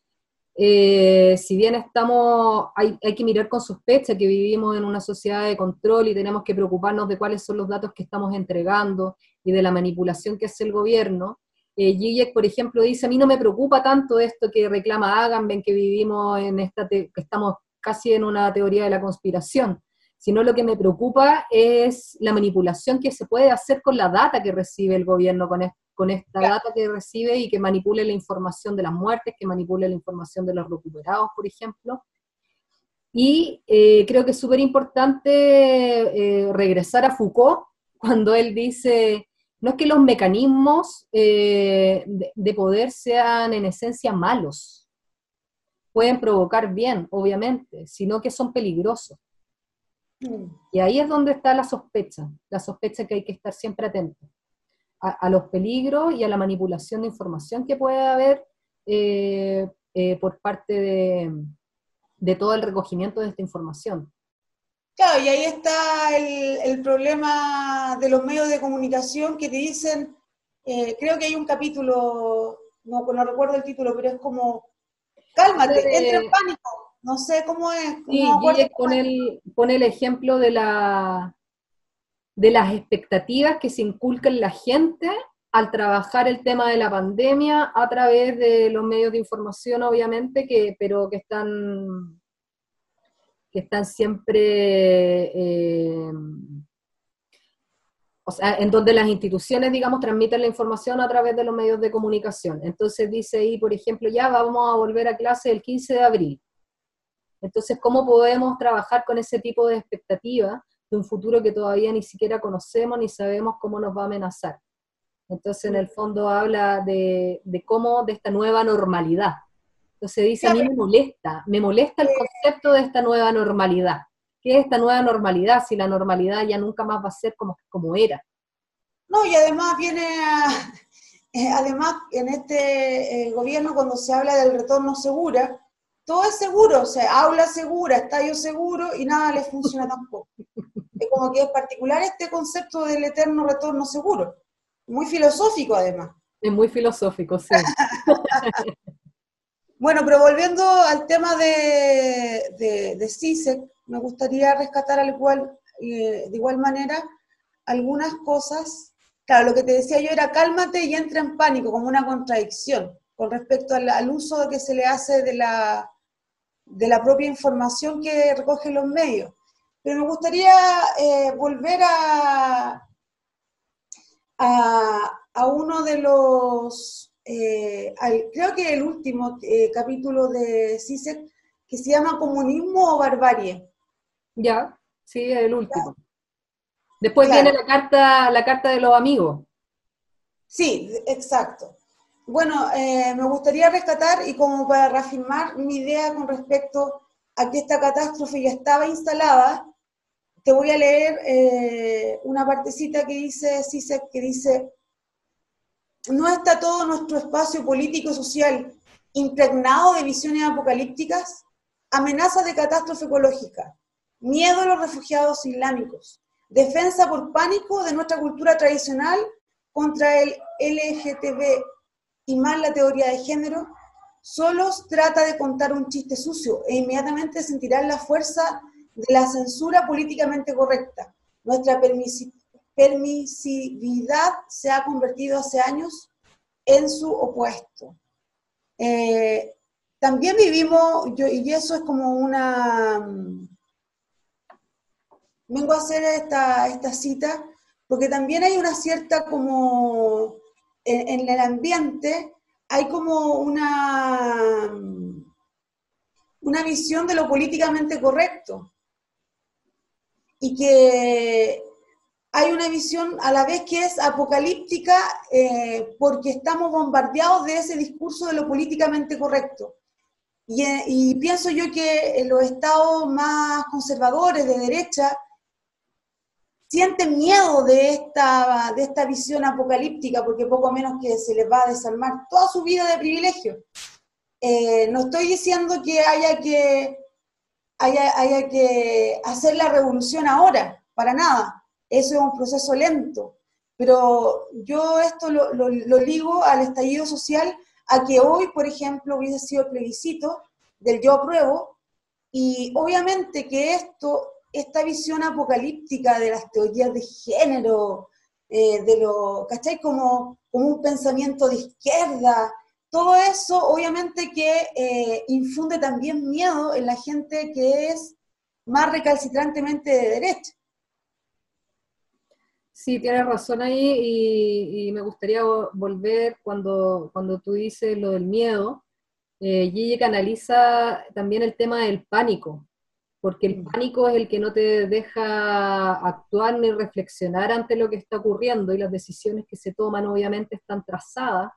eh, 0.54 1.36
si 1.38 1.56
bien 1.56 1.74
estamos, 1.74 2.68
hay, 2.76 2.98
hay, 3.02 3.14
que 3.14 3.24
mirar 3.24 3.48
con 3.48 3.60
sospecha 3.60 4.16
que 4.16 4.26
vivimos 4.26 4.76
en 4.76 4.84
una 4.84 5.00
sociedad 5.00 5.46
de 5.46 5.56
control 5.56 6.08
y 6.08 6.14
tenemos 6.14 6.42
que 6.44 6.54
preocuparnos 6.54 7.08
de 7.08 7.18
cuáles 7.18 7.44
son 7.44 7.56
los 7.56 7.68
datos 7.68 7.92
que 7.94 8.02
estamos 8.02 8.34
entregando 8.34 9.16
y 9.44 9.52
de 9.52 9.62
la 9.62 9.70
manipulación 9.70 10.36
que 10.38 10.46
hace 10.46 10.64
el 10.64 10.72
gobierno. 10.72 11.38
Eh, 11.76 12.32
por 12.34 12.44
ejemplo, 12.44 12.82
dice, 12.82 13.06
a 13.06 13.08
mí 13.08 13.18
no 13.18 13.26
me 13.26 13.38
preocupa 13.38 13.82
tanto 13.82 14.18
esto 14.18 14.50
que 14.52 14.68
reclama 14.68 15.24
Agamben, 15.24 15.62
que 15.62 15.72
vivimos 15.72 16.40
en 16.40 16.58
esta, 16.58 16.88
que 16.88 17.10
estamos 17.14 17.54
casi 17.80 18.12
en 18.12 18.24
una 18.24 18.52
teoría 18.52 18.84
de 18.84 18.90
la 18.90 19.00
conspiración, 19.00 19.80
sino 20.18 20.42
lo 20.42 20.54
que 20.54 20.64
me 20.64 20.76
preocupa 20.76 21.46
es 21.50 22.16
la 22.20 22.32
manipulación 22.32 22.98
que 22.98 23.12
se 23.12 23.26
puede 23.26 23.50
hacer 23.50 23.80
con 23.80 23.96
la 23.96 24.08
data 24.08 24.42
que 24.42 24.52
recibe 24.52 24.96
el 24.96 25.04
gobierno 25.04 25.48
con, 25.48 26.10
esta 26.10 26.40
data 26.40 26.72
que 26.74 26.88
recibe 26.88 27.36
y 27.36 27.48
que 27.48 27.58
manipule 27.58 28.04
la 28.04 28.12
información 28.12 28.76
de 28.76 28.82
las 28.82 28.92
muertes, 28.92 29.34
que 29.38 29.46
manipule 29.46 29.88
la 29.88 29.94
información 29.94 30.44
de 30.44 30.54
los 30.54 30.68
recuperados, 30.68 31.28
por 31.34 31.46
ejemplo. 31.46 32.02
Y 33.12 33.62
eh, 33.66 34.04
creo 34.06 34.24
que 34.24 34.32
es 34.32 34.38
súper 34.38 34.60
importante 34.60 35.30
eh, 35.30 36.52
regresar 36.52 37.04
a 37.04 37.16
Foucault 37.16 37.62
cuando 37.98 38.34
él 38.34 38.54
dice, 38.54 39.28
no 39.60 39.70
es 39.70 39.76
que 39.76 39.86
los 39.86 39.98
mecanismos 40.00 41.08
eh, 41.12 42.04
de, 42.06 42.54
poder 42.54 42.90
sean 42.90 43.52
en 43.52 43.64
esencia 43.64 44.12
malos, 44.12 44.88
pueden 45.92 46.20
provocar 46.20 46.72
bien, 46.72 47.08
obviamente, 47.10 47.86
sino 47.86 48.20
que 48.20 48.30
son 48.30 48.52
peligrosos. 48.52 49.18
Y 50.72 50.80
ahí 50.80 50.98
es 50.98 51.08
donde 51.08 51.32
está 51.32 51.54
la 51.54 51.64
sospecha, 51.64 52.28
la 52.50 52.58
sospecha 52.58 53.06
que 53.06 53.14
hay 53.14 53.24
que 53.24 53.32
estar 53.32 53.52
siempre 53.52 53.86
atento 53.86 54.28
a, 55.00 55.30
los 55.30 55.44
peligros 55.44 56.14
y 56.14 56.24
a 56.24 56.28
la 56.28 56.36
manipulación 56.36 57.02
de 57.02 57.08
información 57.08 57.66
que 57.66 57.76
puede 57.76 58.00
haber 58.00 58.46
eh, 58.86 59.68
eh, 59.94 60.16
por 60.18 60.40
parte 60.40 61.30
de, 62.18 62.36
todo 62.36 62.54
el 62.54 62.62
recogimiento 62.62 63.20
de 63.20 63.28
esta 63.28 63.42
información. 63.42 64.12
Claro, 64.96 65.22
y 65.22 65.28
ahí 65.28 65.44
está 65.44 66.16
el, 66.16 66.82
problema 66.82 67.96
de 68.00 68.08
los 68.08 68.24
medios 68.24 68.48
de 68.48 68.60
comunicación 68.60 69.36
que 69.36 69.48
te 69.48 69.56
dicen, 69.56 70.16
eh, 70.64 70.96
creo 70.98 71.18
que 71.18 71.26
hay 71.26 71.36
un 71.36 71.46
capítulo, 71.46 72.58
no, 72.84 73.06
no 73.12 73.24
recuerdo 73.24 73.54
el 73.54 73.62
título, 73.62 73.94
pero 73.94 74.08
es 74.08 74.20
como, 74.20 74.68
cálmate, 75.34 75.96
entra 75.96 76.18
en 76.18 76.30
pánico, 76.30 76.77
no 77.02 77.16
sé 77.16 77.44
cómo 77.46 77.72
es. 77.72 77.96
sí, 78.08 78.28
pone 78.76 79.00
el, 79.00 79.40
pone 79.54 79.76
el 79.76 79.82
ejemplo 79.82 80.38
de 80.38 80.50
la, 80.50 81.36
de 82.34 82.50
las 82.50 82.74
expectativas 82.74 83.58
que 83.58 83.70
se 83.70 83.82
inculcan 83.82 84.40
la 84.40 84.50
gente 84.50 85.10
al 85.52 85.70
trabajar 85.70 86.28
el 86.28 86.42
tema 86.42 86.68
de 86.70 86.76
la 86.76 86.90
pandemia 86.90 87.72
a 87.74 87.88
través 87.88 88.38
de 88.38 88.70
los 88.70 88.84
medios 88.84 89.12
de 89.12 89.18
información, 89.18 89.82
obviamente, 89.82 90.46
que, 90.46 90.76
pero 90.78 91.08
que 91.08 91.16
están, 91.16 92.20
que 93.50 93.60
están 93.60 93.86
siempre, 93.86 95.32
eh, 95.34 96.12
o 98.24 98.30
sea, 98.30 98.56
en 98.58 98.70
donde 98.70 98.92
las 98.92 99.08
instituciones, 99.08 99.72
digamos, 99.72 100.00
transmiten 100.00 100.42
la 100.42 100.46
información 100.46 101.00
a 101.00 101.08
través 101.08 101.34
de 101.34 101.44
los 101.44 101.54
medios 101.54 101.80
de 101.80 101.90
comunicación. 101.90 102.60
Entonces 102.62 103.10
dice 103.10 103.38
ahí, 103.38 103.56
por 103.56 103.72
ejemplo, 103.72 104.10
ya 104.10 104.28
vamos 104.28 104.70
a 104.70 104.76
volver 104.76 105.08
a 105.08 105.16
clase 105.16 105.50
el 105.50 105.62
15 105.62 105.94
de 105.94 106.02
abril. 106.02 106.40
Entonces, 107.40 107.78
¿cómo 107.80 108.04
podemos 108.04 108.58
trabajar 108.58 109.04
con 109.06 109.18
ese 109.18 109.38
tipo 109.38 109.66
de 109.66 109.76
expectativas? 109.76 110.60
de 110.90 110.96
un 110.96 111.04
futuro 111.04 111.42
que 111.42 111.52
todavía 111.52 111.92
ni 111.92 112.02
siquiera 112.02 112.40
conocemos 112.40 112.98
ni 112.98 113.08
sabemos 113.08 113.56
cómo 113.60 113.78
nos 113.80 113.96
va 113.96 114.02
a 114.02 114.06
amenazar. 114.06 114.58
Entonces, 115.28 115.66
en 115.66 115.76
el 115.76 115.88
fondo 115.88 116.28
habla 116.28 116.80
de, 116.80 117.42
cómo, 117.66 118.04
de 118.04 118.14
esta 118.14 118.30
nueva 118.30 118.64
normalidad. 118.64 119.34
Entonces 119.94 120.24
dice, 120.24 120.46
a 120.46 120.54
mí 120.54 120.62
me 120.62 120.74
molesta, 120.74 121.42
me 121.46 121.60
molesta 121.60 122.02
el 122.02 122.08
concepto 122.16 122.72
de 122.72 122.80
esta 122.80 123.02
nueva 123.02 123.32
normalidad. 123.32 124.02
¿Qué 124.40 124.56
es 124.56 124.64
esta 124.64 124.78
nueva 124.78 125.02
normalidad 125.02 125.64
si 125.68 125.76
la 125.76 125.88
normalidad 125.88 126.46
ya 126.46 126.56
nunca 126.56 126.84
más 126.84 127.02
va 127.02 127.08
a 127.08 127.12
ser 127.12 127.34
como, 127.36 127.56
como 127.68 127.96
era? 127.96 128.22
No, 129.08 129.24
y 129.24 129.34
además 129.34 129.76
viene 129.76 130.06
eh, 131.32 131.48
además 131.50 131.96
en 132.12 132.28
este 132.28 133.28
eh, 133.28 133.32
gobierno 133.32 133.74
cuando 133.74 133.96
se 133.96 134.14
habla 134.14 134.36
del 134.36 134.52
retorno 134.52 134.94
segura, 134.94 135.60
todo 136.08 136.24
es 136.24 136.38
seguro, 136.38 136.80
o 136.80 136.86
sea, 136.86 137.20
aula 137.20 137.46
segura, 137.46 137.98
estadio 137.98 138.34
seguro 138.34 138.96
y 138.96 139.04
nada 139.04 139.30
le 139.30 139.42
funciona 139.42 139.86
tampoco. 139.86 140.30
Es 140.98 141.06
como 141.10 141.30
que 141.30 141.42
es 141.42 141.48
particular 141.48 142.00
este 142.00 142.30
concepto 142.30 142.86
del 142.86 143.04
eterno 143.04 143.46
retorno 143.46 143.84
seguro. 143.84 144.34
Muy 144.86 145.04
filosófico 145.04 145.74
además. 145.74 146.08
Es 146.40 146.50
muy 146.50 146.68
filosófico, 146.68 147.38
sí. 147.38 147.54
bueno, 149.78 150.00
pero 150.02 150.20
volviendo 150.20 150.64
al 150.64 151.04
tema 151.04 151.36
de, 151.36 152.54
de, 152.58 152.96
de 152.96 153.08
CISEC, 153.08 153.60
me 153.84 153.98
gustaría 153.98 154.54
rescatar 154.54 154.98
al 155.00 155.10
igual, 155.10 155.58
eh, 155.78 156.24
de 156.30 156.36
igual 156.36 156.56
manera 156.56 157.06
algunas 157.66 158.14
cosas. 158.24 158.94
Claro, 159.26 159.50
lo 159.50 159.54
que 159.54 159.62
te 159.62 159.72
decía 159.72 160.00
yo 160.00 160.08
era 160.08 160.32
cálmate 160.32 160.82
y 160.84 160.94
entra 160.94 161.20
en 161.20 161.36
pánico, 161.36 161.70
como 161.70 161.86
una 161.86 162.06
contradicción 162.06 162.98
con 163.14 163.30
respecto 163.30 163.74
al, 163.74 163.90
al 163.90 164.08
uso 164.08 164.48
que 164.48 164.58
se 164.58 164.74
le 164.74 164.86
hace 164.86 165.22
de 165.22 165.34
la, 165.34 165.90
de 166.70 166.88
la 166.88 167.02
propia 167.02 167.26
información 167.26 168.02
que 168.02 168.34
recogen 168.34 168.74
los 168.74 168.86
medios. 168.86 169.32
Pero 169.82 170.00
me 170.00 170.06
gustaría 170.06 170.52
eh, 170.98 171.32
volver 171.36 171.80
a, 171.82 172.88
a, 174.38 175.46
uno 175.46 175.82
de 175.82 175.98
los, 175.98 177.12
eh, 177.24 177.94
creo 178.32 178.54
que 178.54 178.74
el 178.74 178.82
último 178.82 179.38
eh, 179.42 179.70
capítulo 179.72 180.28
de 180.28 180.78
CISEC, 180.78 181.30
que 181.66 181.78
se 181.78 181.90
llama 181.90 182.18
Comunismo 182.18 182.94
o 182.94 182.98
Barbarie. 182.98 183.70
Ya, 184.34 184.78
sí, 185.04 185.30
el 185.30 185.54
último. 185.54 185.94
Después 187.00 187.30
viene 187.30 187.52
la 187.52 187.64
carta, 187.64 188.30
la 188.30 188.44
carta 188.44 188.70
de 188.70 188.80
los 188.80 188.94
amigos. 188.94 189.44
Sí, 190.46 190.90
exacto. 191.06 191.77
Bueno, 192.28 192.70
eh, 192.74 193.14
me 193.16 193.26
gustaría 193.26 193.70
rescatar 193.70 194.28
y 194.28 194.36
como 194.36 194.68
para 194.68 194.90
reafirmar 194.90 195.56
mi 195.56 195.76
idea 195.76 196.14
con 196.14 196.28
respecto 196.28 197.00
a 197.36 197.50
que 197.50 197.60
esta 197.60 197.80
catástrofe 197.80 198.42
ya 198.42 198.50
estaba 198.50 198.86
instalada, 198.86 199.66
te 200.44 200.52
voy 200.52 200.70
a 200.70 200.76
leer 200.76 201.20
eh, 201.24 202.20
una 202.24 202.44
partecita 202.44 203.06
que 203.06 203.14
dice 203.14 203.64
CISEC, 203.64 204.10
que 204.12 204.20
dice, 204.20 204.74
no 206.10 206.28
está 206.28 206.60
todo 206.60 206.84
nuestro 206.86 207.16
espacio 207.16 207.64
político-social 207.64 208.74
impregnado 209.14 209.94
de 209.94 210.02
visiones 210.02 210.42
apocalípticas, 210.42 211.46
amenazas 211.90 212.44
de 212.44 212.54
catástrofe 212.54 213.06
ecológica, 213.06 213.74
miedo 214.20 214.60
a 214.60 214.66
los 214.66 214.80
refugiados 214.82 215.46
islámicos, 215.46 216.20
defensa 216.50 217.08
por 217.08 217.32
pánico 217.32 217.82
de 217.84 217.94
nuestra 217.94 218.20
cultura 218.20 218.58
tradicional 218.58 219.18
contra 219.72 220.20
el 220.20 220.36
LGTB 220.60 221.77
y 222.28 222.36
más 222.36 222.60
la 222.60 222.72
teoría 222.74 223.08
de 223.08 223.24
género, 223.24 223.66
solo 224.20 224.68
trata 224.86 225.24
de 225.24 225.38
contar 225.38 225.72
un 225.72 225.88
chiste 225.88 226.14
sucio 226.14 226.62
e 226.68 226.76
inmediatamente 226.76 227.42
sentirán 227.42 227.88
la 227.88 227.96
fuerza 227.96 228.60
de 228.94 229.06
la 229.08 229.26
censura 229.26 229.86
políticamente 229.86 230.54
correcta. 230.54 231.14
Nuestra 231.42 231.80
permisividad 232.74 234.32
se 234.46 234.70
ha 234.70 234.84
convertido 234.84 235.38
hace 235.38 235.58
años 235.58 236.10
en 236.66 236.90
su 236.90 237.10
opuesto. 237.10 237.96
Eh, 238.76 239.54
también 239.98 240.36
vivimos, 240.36 241.06
yo, 241.16 241.26
y 241.28 241.50
eso 241.50 241.76
es 241.76 241.80
como 241.80 242.12
una... 242.12 243.08
Vengo 245.46 245.72
a 245.72 245.78
hacer 245.78 246.04
esta, 246.04 246.68
esta 246.68 246.92
cita 246.92 247.42
porque 247.86 248.10
también 248.10 248.44
hay 248.44 248.58
una 248.58 248.74
cierta 248.74 249.24
como 249.24 250.36
en, 250.88 251.28
el 251.28 251.40
ambiente 251.40 252.34
hay 252.68 252.88
como 252.88 253.34
una, 253.34 254.72
una 256.40 256.62
visión 256.62 257.06
de 257.06 257.14
lo 257.14 257.28
políticamente 257.28 258.00
correcto 258.00 258.72
y 260.40 260.54
que 260.54 261.62
hay 262.32 262.52
una 262.52 262.68
visión 262.68 263.16
a 263.20 263.32
la 263.32 263.44
vez 263.44 263.62
que 263.62 263.84
es 263.84 263.98
apocalíptica 263.98 264.96
eh, 265.32 265.96
porque 265.98 266.30
estamos 266.30 266.70
bombardeados 266.70 267.46
de 267.46 267.58
ese 267.58 267.76
discurso 267.76 268.26
de 268.26 268.34
lo 268.34 268.46
políticamente 268.46 269.18
correcto. 269.18 269.74
Y, 270.46 270.64
y, 270.86 271.14
pienso 271.16 271.50
yo 271.50 271.70
que 271.70 272.24
los 272.26 272.42
estados 272.42 273.06
más 273.08 273.64
conservadores 273.66 274.46
de 274.46 274.58
derecha 274.58 275.16
sienten 276.68 277.16
miedo 277.16 277.64
de 277.64 277.94
esta, 277.94 278.72
de 278.76 278.82
esta 278.82 279.06
visión 279.06 279.44
apocalíptica, 279.44 280.24
porque 280.24 280.46
poco 280.46 280.70
menos 280.70 280.94
que 281.00 281.16
se 281.16 281.34
les 281.34 281.50
va 281.50 281.62
a 281.64 281.70
desarmar 281.70 282.28
toda 282.28 282.46
su 282.48 282.62
vida 282.62 282.86
de 282.86 282.98
privilegio. 282.98 283.64
Eh, 284.40 284.88
no 284.90 285.00
estoy 285.00 285.26
diciendo 285.28 285.82
que 285.82 286.00
haya 286.00 286.38
que, 286.38 286.98
haya, 287.78 288.20
haya 288.20 288.48
que 288.48 289.20
hacer 289.24 289.56
la 289.56 289.70
revolución 289.70 290.28
ahora, 290.28 290.84
para 290.94 291.14
nada. 291.14 291.64
Eso 291.88 292.14
es 292.14 292.20
un 292.20 292.36
proceso 292.36 292.74
lento. 292.74 293.38
Pero 293.76 294.48
yo 294.64 295.00
esto 295.00 295.30
lo, 295.30 295.54
lo, 295.54 295.68
lo 295.68 295.98
ligo 295.98 296.44
al 296.44 296.60
estallido 296.60 297.06
social, 297.06 297.56
a 297.86 298.04
que 298.04 298.20
hoy, 298.20 298.48
por 298.52 298.66
ejemplo, 298.66 299.16
hubiese 299.16 299.38
sido 299.38 299.62
el 299.62 299.70
plebiscito 299.70 300.42
del 300.78 301.00
yo 301.00 301.12
apruebo, 301.12 301.78
y 302.30 302.72
obviamente 302.76 303.48
que 303.48 303.74
esto 303.74 304.32
esta 304.52 304.84
visión 304.84 305.22
apocalíptica 305.22 306.18
de 306.18 306.30
las 306.30 306.50
teorías 306.50 306.92
de 306.92 307.02
género, 307.02 308.08
eh, 308.48 308.82
de 308.82 309.00
lo, 309.00 309.46
¿cachai? 309.48 309.78
Como, 309.80 310.38
como 310.50 310.66
un 310.68 310.82
pensamiento 310.82 311.48
de 311.48 311.56
izquierda, 311.56 312.52
todo 312.90 313.14
eso 313.14 313.58
obviamente 313.68 314.30
que 314.34 314.68
eh, 314.74 315.24
infunde 315.28 315.78
también 315.78 316.30
miedo 316.30 316.74
en 316.74 316.86
la 316.86 316.96
gente 316.96 317.52
que 317.52 317.88
es 317.88 318.14
más 318.64 318.90
recalcitrantemente 318.90 319.90
de 319.90 320.08
derecha. 320.08 320.52
Sí, 322.72 323.00
tienes 323.00 323.26
razón 323.26 323.60
ahí 323.60 324.86
y, 324.88 324.92
me 324.92 325.00
gustaría 325.00 325.42
volver 325.72 326.36
cuando, 326.42 327.10
cuando 327.12 327.40
tú 327.40 327.54
dices 327.54 327.98
lo 327.98 328.12
del 328.12 328.24
miedo. 328.24 328.84
Eh, 329.40 329.70
Gigi 329.70 329.98
canaliza 329.98 331.04
también 331.12 331.42
el 331.42 331.56
tema 331.56 331.84
del 331.84 332.04
pánico, 332.06 332.66
porque 333.20 333.48
el 333.48 333.64
pánico 333.64 334.08
es 334.08 334.16
el 334.16 334.28
que 334.28 334.38
no 334.38 334.52
te 334.52 334.86
deja 334.86 335.94
actuar 335.94 336.58
ni 336.58 336.70
reflexionar 336.70 337.50
ante 337.50 337.76
lo 337.76 337.90
que 337.90 337.96
está 337.96 338.18
ocurriendo 338.18 338.72
y 338.72 338.78
las 338.78 338.92
decisiones 338.92 339.44
que 339.48 339.56
se 339.56 339.74
toman 339.74 340.06
obviamente 340.06 340.56
están 340.56 340.84
trazadas 340.84 341.50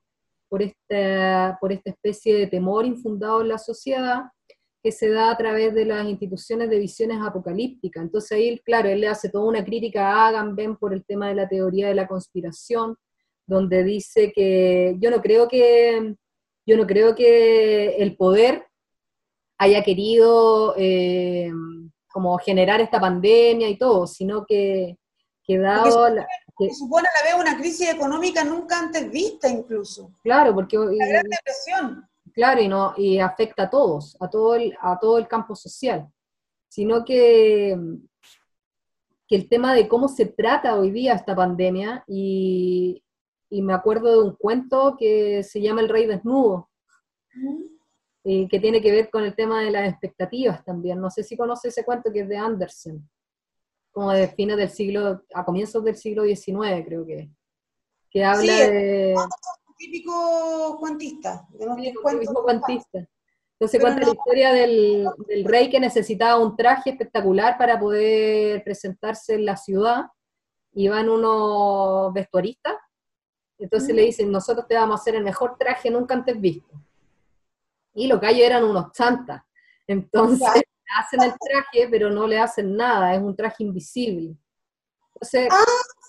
por, 0.50 0.62
este, 0.62 1.56
por 1.60 1.72
esta 1.72 1.92
especie 1.92 2.36
de 2.36 2.48
temor 2.48 2.86
infundado 2.86 3.42
en 3.42 3.50
la 3.50 3.58
sociedad 3.58 4.24
que 4.84 4.92
se 4.92 5.10
da 5.10 5.30
a 5.30 5.38
través 5.38 5.76
de 5.76 5.86
las 5.86 6.08
instituciones 6.08 6.70
de 6.70 6.80
visiones 6.80 7.20
apocalípticas. 7.22 8.04
Entonces 8.04 8.32
ahí, 8.32 8.60
claro, 8.66 8.90
él 8.90 9.02
le 9.02 9.08
hace 9.08 9.30
toda 9.30 9.46
una 9.46 9.64
crítica 9.64 10.12
a 10.12 10.28
Agamben 10.28 10.76
por 10.76 10.94
el 10.94 11.06
tema 11.06 11.30
de 11.30 11.36
la 11.36 11.48
teoría 11.48 11.88
de 11.88 11.96
la 11.96 12.08
conspiración, 12.08 12.96
donde 13.46 13.84
dice 13.84 14.34
que 14.34 14.96
yo 15.00 15.12
no 15.12 15.22
creo 15.22 15.48
que 15.48 16.16
yo 16.66 16.78
no 16.78 16.86
creo 16.86 17.16
que 17.16 17.96
el 17.98 18.16
poder 18.16 18.66
haya 19.62 19.84
querido 19.84 20.74
eh, 20.76 21.52
como 22.12 22.36
generar 22.40 22.82
esta 22.82 23.00
pandemia 23.00 23.70
y 23.70 23.78
todo, 23.78 24.08
sino 24.08 24.44
que, 24.44 24.98
que 25.44 25.60
dado... 25.60 26.10
la, 26.10 26.26
que, 26.58 26.74
supone 26.74 27.08
a 27.08 27.20
la 27.20 27.32
vez 27.32 27.40
una 27.40 27.58
crisis 27.60 27.94
económica 27.94 28.44
nunca 28.44 28.80
antes 28.80 29.12
vista 29.12 29.48
incluso. 29.48 30.14
Claro, 30.24 30.56
porque... 30.56 30.78
La 30.78 31.08
gran 31.08 31.26
depresión. 31.30 32.10
Claro, 32.34 32.60
y, 32.60 32.68
no, 32.68 32.96
y 32.98 33.20
afecta 33.20 33.64
a 33.64 33.70
todos, 33.70 34.18
a 34.20 34.28
todo, 34.32 34.56
el, 34.56 34.76
a 34.82 34.98
todo 34.98 35.20
el 35.20 35.28
campo 35.28 35.56
social, 35.56 36.10
sino 36.68 37.06
que, 37.06 37.78
que 39.28 39.36
el 39.36 39.48
tema 39.48 39.76
de 39.76 39.88
cómo 39.88 40.08
se 40.08 40.26
trata 40.26 40.76
hoy 40.76 40.90
día 40.90 41.14
esta 41.14 41.36
pandemia, 41.36 42.04
y, 42.08 43.04
y 43.52 43.62
me 43.62 43.74
acuerdo 43.74 44.12
de 44.12 44.28
un 44.28 44.36
cuento 44.36 44.96
que 44.98 45.44
se 45.44 45.62
llama 45.62 45.82
El 45.82 45.90
Rey 45.90 46.08
Desnudo, 46.08 46.70
que 48.24 48.60
tiene 48.60 48.82
que 48.82 48.92
ver 48.92 49.10
con 49.10 49.24
el 49.24 49.36
tema 49.36 49.62
de 49.62 49.72
las 49.72 49.90
expectativas 49.90 50.64
también. 50.64 51.00
No 51.00 51.10
sé 51.10 51.24
si 51.24 51.36
conoce 51.36 51.70
ese 51.70 51.84
cuento 51.84 52.12
que 52.12 52.22
es 52.22 52.30
de 52.30 52.38
Andersen, 52.38 53.10
como 53.92 54.12
de 54.12 54.28
fines 54.28 54.58
del 54.58 54.70
siglo, 54.70 55.24
a 55.34 55.44
comienzos 55.44 55.84
del 55.84 55.96
siglo 55.96 56.24
XIX 56.24 56.86
creo 56.86 57.06
que, 57.06 57.30
que 58.10 58.24
habla 58.24 58.54
de... 58.54 59.16
típico 59.78 60.78
cuentista, 60.80 61.48
de 61.52 61.66
típico 61.76 62.44
cuentista. 62.44 63.08
Entonces 63.54 63.80
cuenta 63.80 64.02
la 64.02 64.14
historia 64.14 64.54
del, 64.54 65.08
del, 65.28 65.46
rey 65.46 65.70
que 65.70 65.80
necesitaba 65.80 66.44
un 66.44 66.56
traje 66.56 66.92
espectacular 66.92 67.60
para 67.60 67.80
poder 67.80 68.64
presentarse 68.64 69.36
en 69.36 69.46
la 69.46 69.56
ciudad. 69.56 70.06
Iban 70.74 71.10
unos 71.10 72.12
vestuaristas, 72.12 72.74
entonces 73.60 73.94
le 73.94 74.04
dicen, 74.04 74.32
nosotros 74.32 74.68
te 74.68 74.76
vamos 74.76 75.00
a 75.00 75.02
hacer 75.02 75.16
el 75.16 75.24
mejor 75.24 75.58
traje 75.60 75.92
nunca 75.92 76.16
antes 76.16 76.40
visto 76.40 76.82
y 77.94 78.08
los 78.08 78.20
gallos 78.20 78.42
eran 78.42 78.64
unos 78.64 78.92
chantas. 78.92 79.42
Entonces 79.88 80.48
hacen 80.98 81.22
el 81.24 81.34
traje, 81.40 81.88
pero 81.90 82.10
no 82.10 82.28
le 82.28 82.40
hacen 82.40 82.76
nada, 82.76 83.14
es 83.14 83.22
un 83.22 83.36
traje 83.36 83.64
invisible. 83.64 84.36
Entonces, 85.14 85.50
ah, 85.52 85.66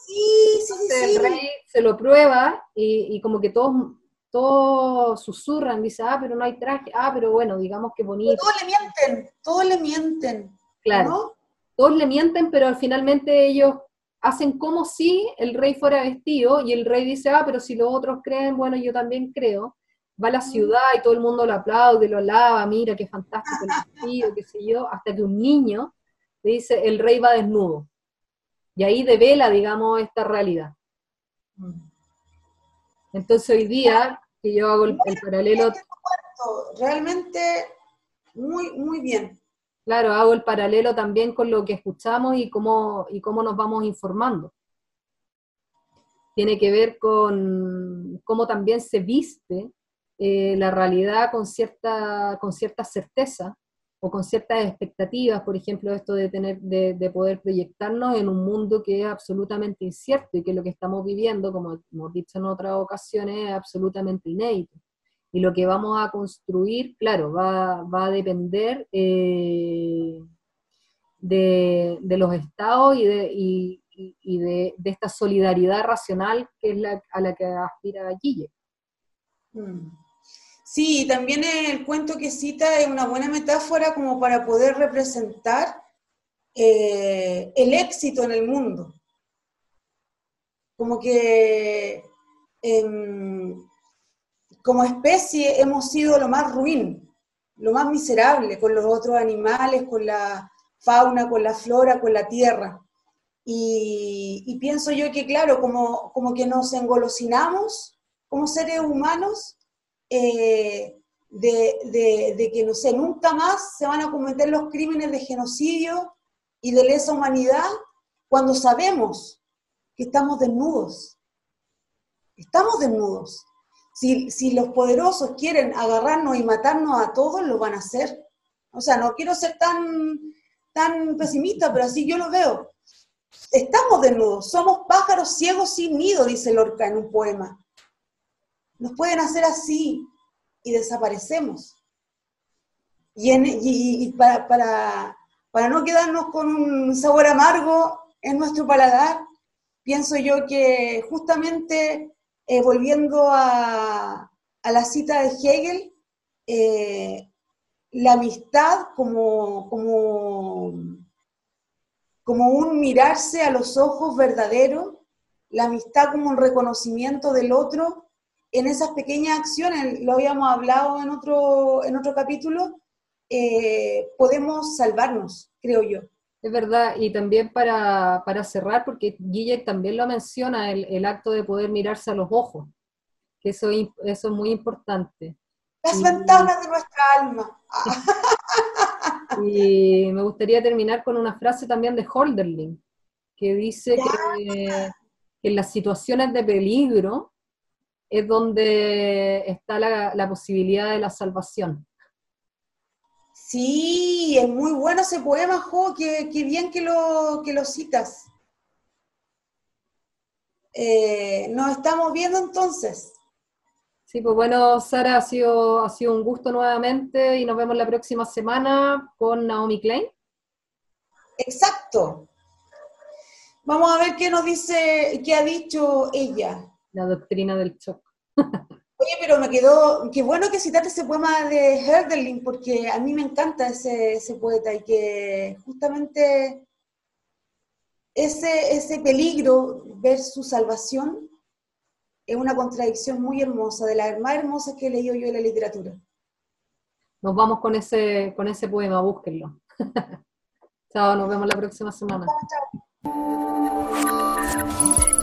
sí, 0.07 0.61
sí, 0.67 0.95
el 1.05 1.17
rey 1.17 1.49
se 1.67 1.81
lo 1.81 1.97
prueba 1.97 2.65
y, 2.75 3.21
como 3.21 3.41
que 3.41 3.51
todos, 3.51 3.93
todos 4.31 5.23
susurran, 5.23 5.83
dice, 5.83 6.03
ah, 6.03 6.19
pero 6.21 6.35
no 6.35 6.45
hay 6.45 6.59
traje, 6.59 6.91
ah, 6.95 7.11
pero 7.13 7.33
bueno, 7.33 7.59
digamos 7.59 7.93
que 7.95 8.03
bonito. 8.03 8.37
Todos 8.41 8.55
le 8.61 8.67
mienten, 8.67 9.31
todos 9.43 9.65
le 9.67 9.79
mienten. 9.79 10.59
Claro. 10.83 11.37
Todos 11.77 11.97
le 11.97 12.07
mienten, 12.07 12.51
pero 12.51 12.75
finalmente 12.77 13.47
ellos 13.47 13.75
hacen 14.21 14.59
como 14.59 14.85
si 14.85 15.29
el 15.37 15.55
rey 15.55 15.75
fuera 15.75 16.03
vestido 16.03 16.61
y 16.61 16.73
el 16.73 16.85
rey 16.85 17.05
dice, 17.05 17.31
ah, 17.31 17.43
pero 17.45 17.61
si 17.61 17.75
los 17.75 17.93
otros 17.93 18.21
creen, 18.23 18.57
bueno, 18.57 18.77
yo 18.77 18.93
también 18.93 19.33
creo 19.33 19.77
va 20.23 20.29
a 20.29 20.33
la 20.33 20.41
ciudad 20.41 20.81
y 20.97 21.03
todo 21.03 21.13
el 21.13 21.21
mundo 21.21 21.45
lo 21.47 21.53
aplaude, 21.53 22.09
lo 22.09 22.19
alaba, 22.19 22.65
mira 22.67 22.95
qué 22.95 23.07
fantástico 23.07 23.65
el 23.65 23.93
vestido, 23.93 24.35
qué 24.35 24.43
sé 24.45 24.65
yo, 24.65 24.89
hasta 24.89 25.15
que 25.15 25.23
un 25.23 25.39
niño 25.39 25.95
le 26.43 26.53
dice, 26.53 26.87
el 26.87 26.99
rey 26.99 27.19
va 27.19 27.33
desnudo. 27.33 27.89
Y 28.75 28.85
ahí 28.85 29.03
devela, 29.03 29.51
digamos, 29.51 30.01
esta 30.01 30.25
realidad. 30.25 30.75
Entonces 33.13 33.51
hoy 33.51 33.67
día, 33.67 34.21
que 34.43 34.55
yo 34.55 34.69
hago 34.71 34.85
el, 34.87 34.97
paralelo... 35.23 35.73
Realmente 36.79 37.41
muy, 38.35 38.73
muy 38.73 39.01
bien. 39.01 39.41
Claro, 39.85 40.13
hago 40.13 40.33
el 40.33 40.43
paralelo 40.43 40.95
también 40.95 41.35
con 41.35 41.51
lo 41.51 41.65
que 41.65 41.75
escuchamos 41.75 42.37
y 42.37 42.49
cómo, 42.49 43.07
y 43.11 43.21
cómo 43.21 43.43
nos 43.43 43.57
vamos 43.57 43.85
informando. 43.85 44.55
Tiene 46.35 46.59
que 46.59 46.71
ver 46.71 46.99
con 46.99 48.21
cómo 48.25 48.47
también 48.47 48.81
se 48.81 49.01
viste 49.01 49.71
eh, 50.25 50.55
la 50.57 50.71
realidad 50.71 51.33
con 51.33 51.45
cierta, 51.47 52.39
con 52.41 52.53
cierta 52.53 52.85
certeza 52.85 53.57
o 53.99 54.09
con 54.09 54.23
ciertas 54.23 54.65
expectativas, 54.67 55.43
por 55.43 55.57
ejemplo, 55.57 55.93
esto 55.93 56.15
de, 56.15 56.29
tener, 56.29 56.61
de, 56.61 57.11
poder 57.11 57.41
proyectarnos 57.41 58.17
en 58.17 58.29
un 58.29 58.45
mundo 58.45 58.85
que 58.85 59.01
es 59.01 59.07
absolutamente 59.07 59.85
incierto 59.85 60.39
y 60.39 60.45
que 60.45 60.55
lo 60.55 60.63
que 60.63 60.69
estamos 60.69 61.05
viviendo, 61.05 61.53
como 61.53 61.81
hemos 61.93 62.13
dicho 62.13 62.39
en 62.39 62.45
otras 62.45 62.75
ocasiones, 62.75 63.49
es 63.49 63.53
absolutamente 63.53 64.31
inédito. 64.31 64.79
Y 65.33 65.41
lo 65.41 65.53
que 65.53 65.67
vamos 65.67 65.99
a 66.01 66.09
construir, 66.13 66.97
claro, 66.99 67.33
va, 67.33 67.83
va 67.83 68.05
a 68.05 68.11
depender 68.11 68.87
eh, 68.93 70.21
de, 71.19 71.99
de, 72.01 72.17
los 72.17 72.33
estados 72.33 72.97
y, 72.97 73.07
de, 73.07 73.29
y, 73.33 73.83
y 73.97 74.39
de, 74.39 74.75
de, 74.79 74.91
esta 74.91 75.09
solidaridad 75.09 75.83
racional 75.83 76.49
que 76.61 76.71
es 76.71 76.79
la, 76.79 77.03
a 77.11 77.21
la 77.21 77.35
que 77.35 77.45
aspira 77.45 78.09
Guille. 78.23 78.53
Mm. 79.53 80.02
Sí, 80.75 81.07
también 81.07 81.45
el 81.45 81.85
cuento 81.85 82.17
que 82.17 82.31
cita 82.31 82.79
es 82.81 82.89
una 82.89 83.07
buena 83.07 83.29
metáfora 83.29 83.93
como 83.93 84.19
para 84.19 84.47
poder 84.47 84.75
representar 84.77 85.83
eh, 86.55 87.53
el 87.55 87.75
éxito 87.75 88.23
en 88.23 88.33
el 88.33 88.49
mundo. 88.49 88.95
Como 90.75 90.99
que 90.99 92.03
em, 92.63 93.55
como 94.65 94.83
especie 94.85 95.61
hemos 95.61 95.91
sido 95.91 96.19
lo 96.19 96.29
más 96.29 96.55
ruin, 96.55 97.07
lo 97.57 97.73
más 97.73 97.91
miserable 97.91 98.59
con 98.59 98.75
los 98.75 98.87
otros 98.87 99.17
animales, 99.17 99.83
con 99.91 100.07
la 100.07 100.51
fauna, 100.79 101.29
con 101.29 101.43
la 101.43 101.53
flora, 101.53 102.01
con 102.01 102.15
la 102.15 102.27
tierra. 102.29 102.81
Y, 103.45 104.57
pienso 104.59 104.91
yo 104.91 105.13
que, 105.13 105.27
claro, 105.27 105.61
como, 105.61 106.13
como 106.15 106.33
que 106.33 106.47
nos 106.47 106.73
engolosinamos 106.73 108.01
como 108.27 108.47
seres 108.47 108.81
humanos 108.81 109.59
eh, 110.15 111.03
de, 111.31 112.51
que, 112.53 112.65
no 112.65 112.75
sé, 112.75 112.93
nunca 112.93 113.33
más 113.33 113.79
se 113.79 113.87
van 113.87 114.03
a 114.03 114.11
cometer 114.11 114.51
los 114.51 114.69
crímenes 114.71 115.11
de 115.11 115.21
genocidio 115.21 116.15
y 116.61 116.73
de 116.73 116.85
lesa 116.85 117.13
humanidad 117.13 117.65
cuando 118.29 118.55
sabemos 118.55 119.41
que 119.97 120.05
estamos 120.05 120.39
desnudos. 120.39 121.19
Estamos 122.37 122.79
desnudos. 122.81 123.43
Si, 123.95 124.31
si, 124.31 124.53
los 124.53 124.69
poderosos 124.69 125.33
quieren 125.39 125.75
agarrarnos 125.75 126.37
y 126.37 126.43
matarnos 126.43 127.01
a 127.01 127.13
todos, 127.13 127.43
lo 127.43 127.59
van 127.59 127.75
a 127.75 127.79
hacer. 127.79 128.27
O 128.71 128.81
sea, 128.81 128.99
no 128.99 129.15
quiero 129.15 129.35
ser 129.35 129.57
tan, 129.59 130.19
tan 130.73 131.17
pesimista, 131.17 131.73
pero 131.73 131.87
así 131.87 132.07
yo 132.07 132.19
lo 132.19 132.31
veo. 132.31 132.71
Estamos 133.51 134.03
desnudos, 134.03 134.51
somos 134.51 134.81
pájaros 134.87 135.37
ciegos 135.37 135.75
sin 135.75 135.97
nido, 135.97 136.25
dice 136.25 136.53
Lorca 136.53 136.87
en 136.87 136.99
un 136.99 137.11
poema. 137.11 137.62
Nos 138.83 138.97
pueden 138.97 139.21
hacer 139.21 139.45
así 139.45 140.09
y 140.65 140.73
desaparecemos. 140.73 141.77
Y, 143.15 144.11
para, 144.19 144.49
para, 144.49 145.69
no 145.69 145.85
quedarnos 145.85 146.33
con 146.33 146.53
un 146.53 146.97
sabor 146.97 147.29
amargo 147.29 148.01
en 148.21 148.39
nuestro 148.39 148.67
paladar, 148.67 149.21
pienso 149.85 150.17
yo 150.17 150.47
que 150.49 151.05
justamente 151.09 152.13
eh, 152.49 152.61
volviendo 152.61 153.29
a, 153.31 154.29
la 154.65 154.85
cita 154.85 155.23
de 155.23 155.29
Hegel, 155.29 155.95
eh, 156.49 157.31
la 157.93 158.15
amistad 158.15 158.89
como, 158.97 159.71
como, 159.71 160.73
como 162.25 162.49
un 162.49 162.81
mirarse 162.81 163.43
a 163.43 163.51
los 163.53 163.77
ojos 163.77 164.17
verdaderos, 164.17 164.97
la 165.51 165.67
amistad 165.67 166.11
como 166.11 166.31
un 166.31 166.37
reconocimiento 166.37 167.33
del 167.33 167.53
otro 167.53 168.09
en 168.53 168.67
esas 168.67 168.91
pequeñas 168.91 169.41
acciones, 169.41 170.01
lo 170.01 170.13
habíamos 170.13 170.49
hablado 170.49 171.03
en 171.03 171.09
otro, 171.09 171.85
en 171.85 171.97
otro 171.97 172.15
capítulo, 172.15 172.79
eh, 173.31 174.09
podemos 174.19 174.77
salvarnos, 174.77 175.51
creo 175.61 175.83
yo. 175.83 176.01
Es 176.43 176.53
verdad, 176.53 176.97
y 176.99 177.11
también 177.11 177.51
para, 177.51 178.23
cerrar, 178.45 178.85
porque 178.85 179.17
Guille 179.19 179.59
también 179.59 179.97
lo 179.97 180.07
menciona, 180.07 180.71
el, 180.71 181.05
acto 181.07 181.31
de 181.31 181.45
poder 181.45 181.71
mirarse 181.71 182.11
a 182.11 182.15
los 182.15 182.29
ojos, 182.31 182.69
que 183.41 183.51
eso, 183.51 183.71
eso 183.71 184.29
es 184.29 184.35
muy 184.35 184.51
importante. 184.51 185.35
Las 185.83 186.03
ventanas 186.03 186.63
de 186.63 186.69
nuestra 186.69 187.03
alma. 187.21 187.61
y 189.47 190.13
me 190.13 190.23
gustaría 190.23 190.63
terminar 190.63 191.03
con 191.03 191.17
una 191.17 191.39
frase 191.39 191.67
también 191.67 191.97
de 191.97 192.07
Holderlin, 192.13 192.83
que 193.35 193.55
dice 193.55 193.97
que 194.37 194.91
en 195.43 195.57
las 195.57 195.73
situaciones 195.73 196.33
de 196.33 196.45
peligro, 196.45 197.32
es 198.13 198.29
donde 198.29 199.43
está 199.47 199.79
la, 199.79 200.29
posibilidad 200.29 200.91
de 200.91 200.99
la 200.99 201.09
salvación. 201.09 201.87
Sí, 203.33 204.37
es 204.39 204.47
muy 204.47 204.73
bueno 204.73 205.01
ese 205.01 205.21
poema, 205.21 205.59
Jo, 205.63 205.95
qué, 205.97 206.29
bien 206.31 206.71
que 206.71 206.83
lo, 206.83 207.41
que 207.43 207.55
lo 207.55 207.65
citas. 207.65 208.27
Eh, 210.75 211.49
nos 211.53 211.71
estamos 211.71 212.13
viendo 212.13 212.39
entonces. 212.39 213.15
Sí, 214.05 214.21
pues 214.21 214.35
bueno, 214.35 214.79
Sara, 214.79 215.17
ha 215.17 215.23
sido, 215.23 215.83
ha 215.83 215.89
sido 215.89 216.15
un 216.15 216.23
gusto 216.23 216.53
nuevamente 216.53 217.39
y 217.39 217.47
nos 217.47 217.57
vemos 217.57 217.75
la 217.75 217.87
próxima 217.87 218.27
semana 218.27 219.11
con 219.17 219.47
Naomi 219.47 219.81
Klein. 219.81 220.05
Exacto. 221.39 222.29
Vamos 223.65 223.91
a 223.91 223.99
ver 224.05 224.17
qué 224.17 224.29
nos 224.29 224.45
dice, 224.45 225.23
qué 225.25 225.35
ha 225.35 225.43
dicho 225.43 226.11
ella 226.13 226.72
la 226.93 227.07
doctrina 227.07 227.57
del 227.57 227.77
shock. 227.79 228.03
Oye, 228.37 229.17
pero 229.21 229.39
me 229.39 229.51
quedó, 229.51 230.11
qué 230.13 230.23
bueno 230.23 230.49
que 230.51 230.61
citaste 230.61 230.89
ese 230.89 231.05
poema 231.05 231.49
de 231.49 231.81
Herderling, 231.81 232.45
porque 232.45 232.89
a 232.89 233.01
mí 233.01 233.15
me 233.15 233.23
encanta 233.23 233.69
ese, 233.69 234.15
ese 234.15 234.37
poeta 234.37 234.73
y 234.73 234.83
que 234.85 235.57
justamente 235.65 236.65
ese, 238.15 238.77
ese 238.77 239.01
peligro 239.01 239.83
ver 239.97 240.19
su 240.19 240.43
salvación 240.43 241.29
es 242.27 242.37
una 242.37 242.55
contradicción 242.55 243.21
muy 243.21 243.43
hermosa, 243.43 243.87
de 243.87 243.97
las 243.97 244.21
más 244.21 244.37
hermosas 244.37 244.75
que 244.79 244.87
he 244.87 244.91
leído 244.91 245.15
yo 245.15 245.27
en 245.27 245.35
la 245.35 245.41
literatura. 245.41 245.99
Nos 247.21 247.35
vamos 247.35 247.61
con 247.61 247.75
ese, 247.75 248.33
con 248.37 248.49
ese 248.49 248.69
poema, 248.69 249.01
búsquenlo. 249.01 249.61
chao, 250.93 251.17
nos 251.17 251.29
vemos 251.29 251.47
la 251.47 251.57
próxima 251.57 251.91
semana. 251.91 252.27
Chao, 252.27 253.13
chao. 254.53 255.22